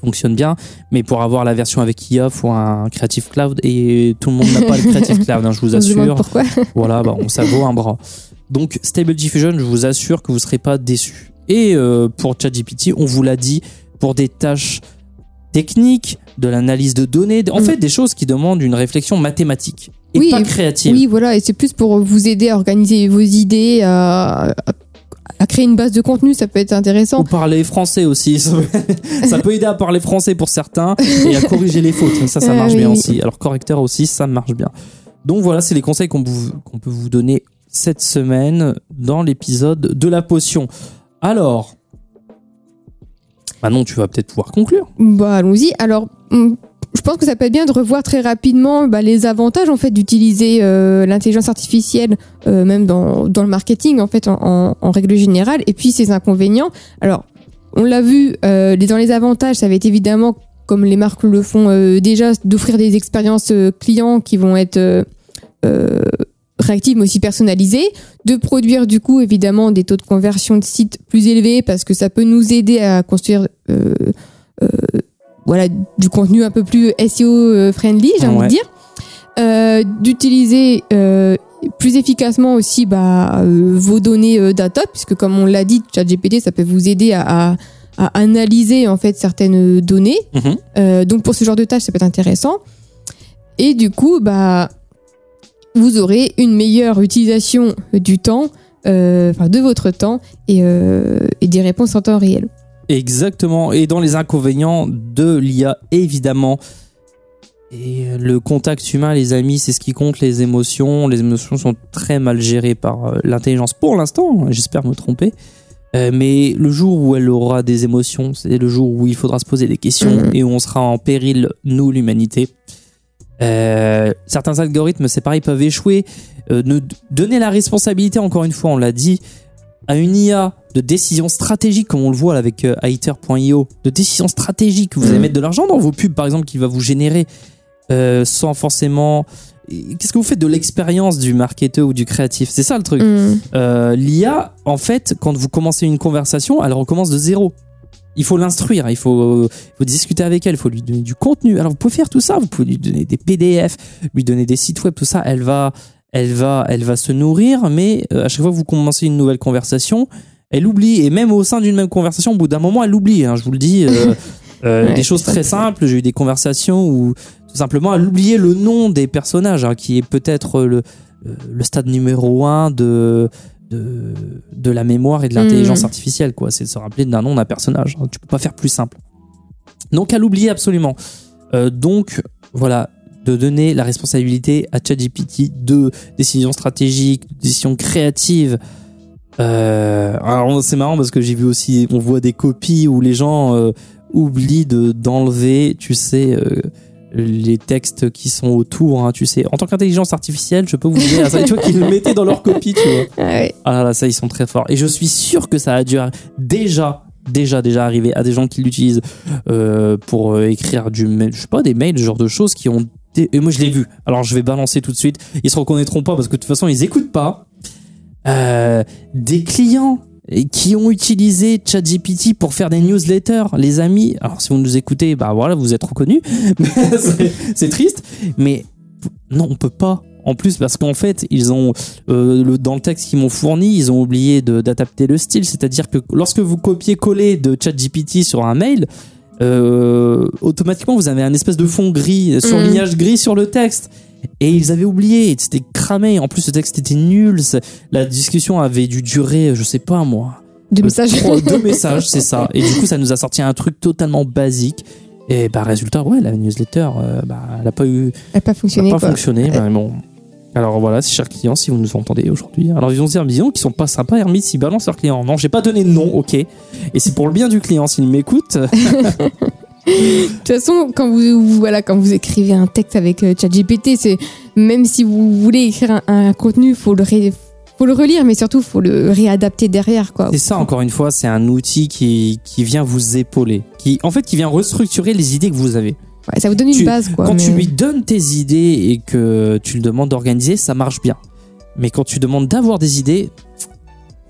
[0.00, 0.56] fonctionne bien,
[0.92, 4.46] mais pour avoir la version avec IA, faut un Creative Cloud et tout le monde
[4.54, 6.14] n'a pas le Creative Cloud, hein, je vous assure.
[6.14, 6.42] pourquoi.
[6.74, 7.98] Voilà, bah, on- ça vaut un bras.
[8.50, 11.32] Donc, Stable Diffusion, je vous assure que vous ne serez pas déçus.
[11.48, 13.60] Et euh, pour ChatGPT, on vous l'a dit,
[13.98, 14.80] pour des tâches
[15.52, 17.64] techniques, de l'analyse de données, en Mm.
[17.64, 20.92] fait, des choses qui demandent une réflexion mathématique et Oui, pas créative.
[20.92, 24.54] Oui, voilà, et c'est plus pour vous aider à organiser vos idées, à, à-
[25.38, 27.24] à créer une base de contenu, ça peut être Ou intéressant.
[27.24, 28.38] parler français aussi.
[29.28, 30.94] Ça peut- aider à parler français pour certains
[31.26, 32.26] et à corriger les fautes.
[32.28, 32.98] Ça, ça Euh, marche oui, bien oui.
[32.98, 33.20] aussi.
[33.20, 34.68] Alors, correcteur aussi, ça marche bien.
[35.24, 40.22] Donc voilà, c'est les conseils qu'on peut vous donner cette semaine dans l'épisode de la
[40.22, 40.68] potion.
[41.20, 41.74] Alors,
[43.62, 44.88] Manon, tu vas peut-être pouvoir conclure.
[44.98, 45.72] Bah, allons-y.
[45.78, 46.56] Alors, hum,
[46.94, 49.76] je pense que ça peut être bien de revoir très rapidement bah, les avantages en
[49.76, 52.16] fait d'utiliser euh, l'intelligence artificielle,
[52.46, 55.92] euh, même dans, dans le marketing en fait en, en- en règle générale, et puis
[55.92, 56.70] ses inconvénients.
[57.00, 57.24] Alors,
[57.74, 60.36] on l'a vu, euh, dans les avantages, ça va être évidemment
[60.66, 64.76] comme les marques le font euh, déjà, d'offrir des expériences euh, clients qui vont être
[64.76, 65.04] euh,
[66.58, 67.86] réactives mais aussi personnalisées,
[68.24, 71.94] de produire du coup évidemment des taux de conversion de sites plus élevés parce que
[71.94, 73.94] ça peut nous aider à construire euh,
[75.48, 75.66] voilà
[75.98, 78.70] du contenu un peu plus SEO euh, friendly, j'ai envie de dire,
[79.40, 81.36] Euh, d'utiliser euh,
[81.78, 86.40] plus efficacement aussi bah, euh, vos données euh, data puisque comme on l'a dit, ChatGPT
[86.42, 87.22] ça peut vous aider à,
[87.52, 87.56] à-
[87.98, 90.18] à analyser en fait certaines données.
[90.34, 90.56] Mhm.
[90.78, 92.56] Euh, donc pour ce genre de tâches, ça peut être intéressant.
[93.58, 94.68] Et du coup, bah,
[95.74, 98.46] vous aurez une meilleure utilisation du temps,
[98.86, 102.48] euh, enfin de votre temps et, euh, et des réponses en temps réel.
[102.88, 103.72] Exactement.
[103.72, 106.58] Et dans les inconvénients de l'IA, évidemment.
[107.70, 111.06] Et le contact humain, les amis, c'est ce qui compte, les émotions.
[111.06, 115.34] Les émotions sont très mal gérées par euh, l'intelligence pour l'instant, j'espère me tromper.
[115.96, 119.38] Euh, mais le jour où elle aura des émotions, c'est le jour où il faudra
[119.38, 120.30] se poser des questions Mhm.
[120.34, 122.48] et où on sera en péril, nous, l'humanité.
[123.42, 126.04] Euh, certains algorithmes, c'est pareil, peuvent échouer.
[126.50, 126.80] Euh, ne
[127.10, 129.20] donner la responsabilité, encore une fois, on l'a dit,
[129.86, 134.28] à une IA de décision stratégique, comme on le voit avec euh, Hater.io, de décision
[134.28, 135.22] stratégique, vous allez Mhm.
[135.22, 137.26] mettre de l'argent dans vos pubs, par exemple, qui va vous générer
[137.90, 139.24] euh, sans forcément.
[139.70, 142.48] Qu'est-ce que vous faites de l'expérience du marketeur ou du créatif?
[142.50, 143.02] C'est ça le truc.
[143.02, 143.40] Mm.
[143.54, 147.52] Euh, L'IA, en fait, quand vous commencez une conversation, elle recommence de zéro.
[148.16, 149.48] Il faut l'instruire, il faut,
[149.80, 151.60] discuter avec elle, il faut lui donner du contenu.
[151.60, 153.76] Alors vous pouvez faire tout ça, vous pouvez lui donner des PDF,
[154.12, 155.22] lui donner des sites web, tout ça.
[155.24, 155.72] Elle va,
[156.12, 159.38] elle va, elle va se nourrir, mais à chaque fois que vous commencez une nouvelle
[159.38, 160.08] conversation,
[160.50, 161.02] elle oublie.
[161.04, 163.24] Et même au sein d'une même conversation, au bout d'un moment, elle oublie.
[163.24, 163.84] hein, je vous le dis.
[163.84, 164.14] euh,
[164.64, 165.86] euh, Ouais, des choses très simples.
[165.86, 167.14] J'ai eu des conversations où
[167.48, 170.82] tout simplement elle oubliait le nom des personnages, hein, qui est peut-être le,
[171.26, 173.28] euh, le stade numéro un de,
[173.70, 174.14] de,
[174.54, 175.84] de la mémoire et de l'intelligence Mhm.
[175.86, 176.32] artificielle.
[176.34, 176.50] quoi.
[176.50, 177.96] C'est de se rappeler d'un nom d'un personnage.
[178.00, 178.06] hein.
[178.10, 178.98] Tu peux pas faire plus simple.
[179.92, 180.96] Donc elle oubliait absolument.
[181.54, 182.20] Euh, donc
[182.52, 182.90] voilà,
[183.24, 188.58] de donner la responsabilité à ChatGPT de décisions stratégiques, de décisions créatives.
[189.40, 193.14] Euh, alors c'est marrant parce que j'ai vu aussi, on voit des copies où les
[193.14, 193.72] gens euh,
[194.12, 196.60] oublient de d'enlever, tu sais, euh,
[197.12, 199.04] les textes qui sont autour.
[199.04, 201.78] hein, tu sais, en tant qu'intelligence artificielle, je peux vous dire, ça, tu vois qu'ils
[201.78, 203.04] le mettaient dans leur copie, tu vois.
[203.18, 203.42] Ah.
[203.64, 204.64] Ah là là, ça ils sont très forts.
[204.68, 205.98] Et je suis sûr que ça a dû
[206.38, 209.00] déjà, déjà, déjà arriver à des gens qui l'utilisent
[209.48, 212.54] euh, pour euh, écrire du, mail- je sais pas, des mails, ce genre de choses
[212.54, 212.84] qui ont.
[213.16, 213.86] Et moi je l'ai vu.
[214.06, 215.16] Alors je vais balancer tout de suite.
[215.42, 217.47] Ils se reconnaîtront pas parce que de toute façon ils écoutent pas.
[218.26, 220.00] Euh, des clients
[220.52, 224.16] qui ont utilisé ChatGPT pour faire des newsletters, les amis.
[224.20, 226.20] Alors si vous nous écoutez, bah voilà, vous êtes reconnus.
[227.54, 228.02] C'est- triste.
[228.36, 228.64] Mais
[229.30, 230.02] non, on peut pas.
[230.24, 231.72] En plus, parce qu'en fait, ils ont
[232.10, 235.46] euh, dans le texte qu'ils m'ont fourni, ils ont oublié d'adapter le style.
[235.46, 238.86] C'est-à-dire que lorsque vous copiez-collez de ChatGPT sur un mail,
[239.42, 243.90] euh, automatiquement vous avez un espèce de fond gris, surlignage gris sur le texte.
[244.40, 246.18] Et ils avaient oublié, c'était cramé.
[246.18, 247.40] En plus, le texte était nul.
[247.92, 251.12] La discussion avait dû durer, je sais pas moi, De euh, messages.
[251.16, 252.48] trois- deux messages, c'est ça.
[252.54, 254.84] Et du coup, ça nous a sorti un truc totalement basique.
[255.28, 258.50] Et bah, résultat, ouais, la newsletter, euh, bah, elle a pas eu, Elle n'a pas
[258.52, 258.88] elle fonctionné.
[258.90, 259.08] a pas quoi.
[259.10, 259.50] fonctionné.
[259.50, 259.92] Mais bon.
[260.54, 262.70] Alors voilà, chers clients, si vous nous entendez aujourd'hui.
[262.72, 265.22] Alors ils se dire, disons qu'ils sont pas sympas, Hermite, s'ils balancent leurs clients.
[265.24, 266.34] Non, j'ai pas donné de nom, ok.
[266.34, 266.46] Et
[266.96, 268.56] c'est pour le bien du client, s'il m'écoute.
[269.86, 273.96] De toute façon, quand vous, vous- voilà, quand vous écrivez un texte avec euh, ChatGPT,
[273.98, 274.18] c'est
[274.54, 277.32] même si vous voulez écrire un, un contenu, faut le ré-
[277.78, 280.28] faut le relire, mais surtout faut le réadapter derrière, quoi.
[280.32, 283.62] C'est ça, encore une fois, c'est un outil qui, qui vient vous épauler.
[283.78, 285.96] Qui, en fait, qui vient restructurer les idées que vous avez.
[286.32, 287.26] Ouais, ça vous donne Tu- une base, quoi.
[287.26, 291.16] quand tu lui donnes tes idées et que tu le demandes d'organiser, ça marche bien.
[291.76, 293.30] Mais quand tu demandes d'avoir des idées,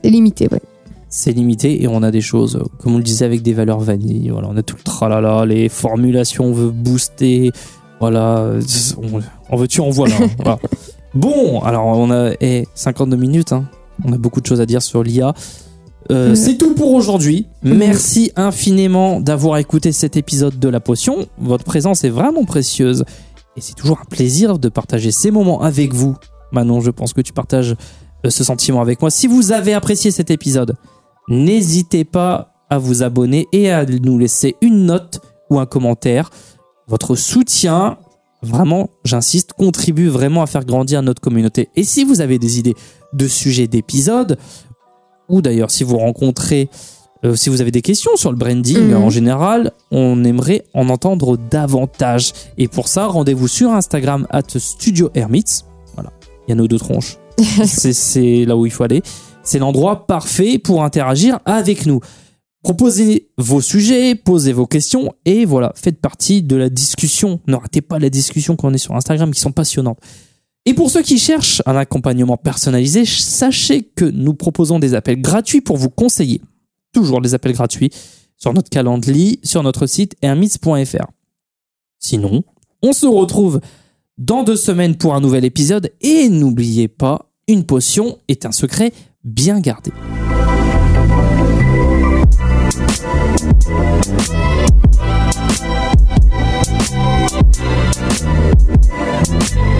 [0.04, 0.60] C'est limité, ouais.
[1.08, 4.28] c'est limité et on a des choses, comme on le disait, avec des valeurs vanille.
[4.30, 7.50] Voilà, on a tout le tralala, les formulations, on veut booster.
[8.00, 8.52] Voilà,
[9.02, 9.20] on,
[9.52, 10.14] en veux-tu, en voilà.
[10.38, 10.58] voilà.
[11.14, 13.64] Bon, alors on a eh, 52 minutes, hein.
[14.04, 15.32] on a beaucoup de choses à dire sur l'IA.
[16.10, 16.36] Euh, Ouais.
[16.36, 17.46] C'est tout pour aujourd'hui.
[17.62, 17.76] Mhm.
[17.76, 21.26] Merci infiniment d'avoir écouté cet épisode de La Potion.
[21.38, 23.04] Votre présence est vraiment précieuse
[23.56, 26.16] et c'est toujours un plaisir de partager ces moments avec vous.
[26.52, 27.76] Manon, je pense que tu partages
[28.24, 29.10] euh, ce sentiment avec moi.
[29.10, 30.76] Si vous avez apprécié cet épisode,
[31.28, 35.20] n'hésitez pas à vous abonner et à nous laisser une note
[35.50, 36.30] ou un commentaire.
[36.86, 37.98] Votre soutien,
[38.42, 41.68] vraiment, j'insiste, contribue vraiment à faire grandir notre communauté.
[41.76, 42.74] Et si vous avez des idées
[43.12, 44.38] de sujets d'épisodes,
[45.28, 46.68] ou d'ailleurs si vous rencontrez,
[47.24, 48.96] euh, si vous avez des questions sur le branding Mhm.
[48.96, 52.32] en général, on aimerait en entendre davantage.
[52.58, 55.62] Et pour ça, rendez-vous sur Instagram at Studio Hermits.
[55.94, 56.12] Voilà,
[56.46, 57.18] il y a nos deux tronches.
[57.64, 59.02] C'est- C'est là où il faut aller.
[59.42, 62.00] C'est l'endroit parfait pour interagir avec nous.
[62.62, 67.40] Proposez vos sujets, posez vos questions et voilà, faites partie de la discussion.
[67.46, 69.98] Ne ratez pas la discussion quand on est sur Instagram qui sont passionnantes.
[70.68, 75.62] Et pour ceux qui cherchent un accompagnement personnalisé, sachez que nous proposons des appels gratuits
[75.62, 76.42] pour vous conseiller.
[76.92, 77.88] Toujours des appels gratuits
[78.36, 81.06] sur notre calendrier, sur notre site hermits.fr.
[81.98, 82.44] Sinon,
[82.82, 83.62] on se retrouve
[84.18, 88.92] dans deux semaines pour un nouvel épisode et n'oubliez pas, une potion est un secret
[89.24, 89.90] bien gardé.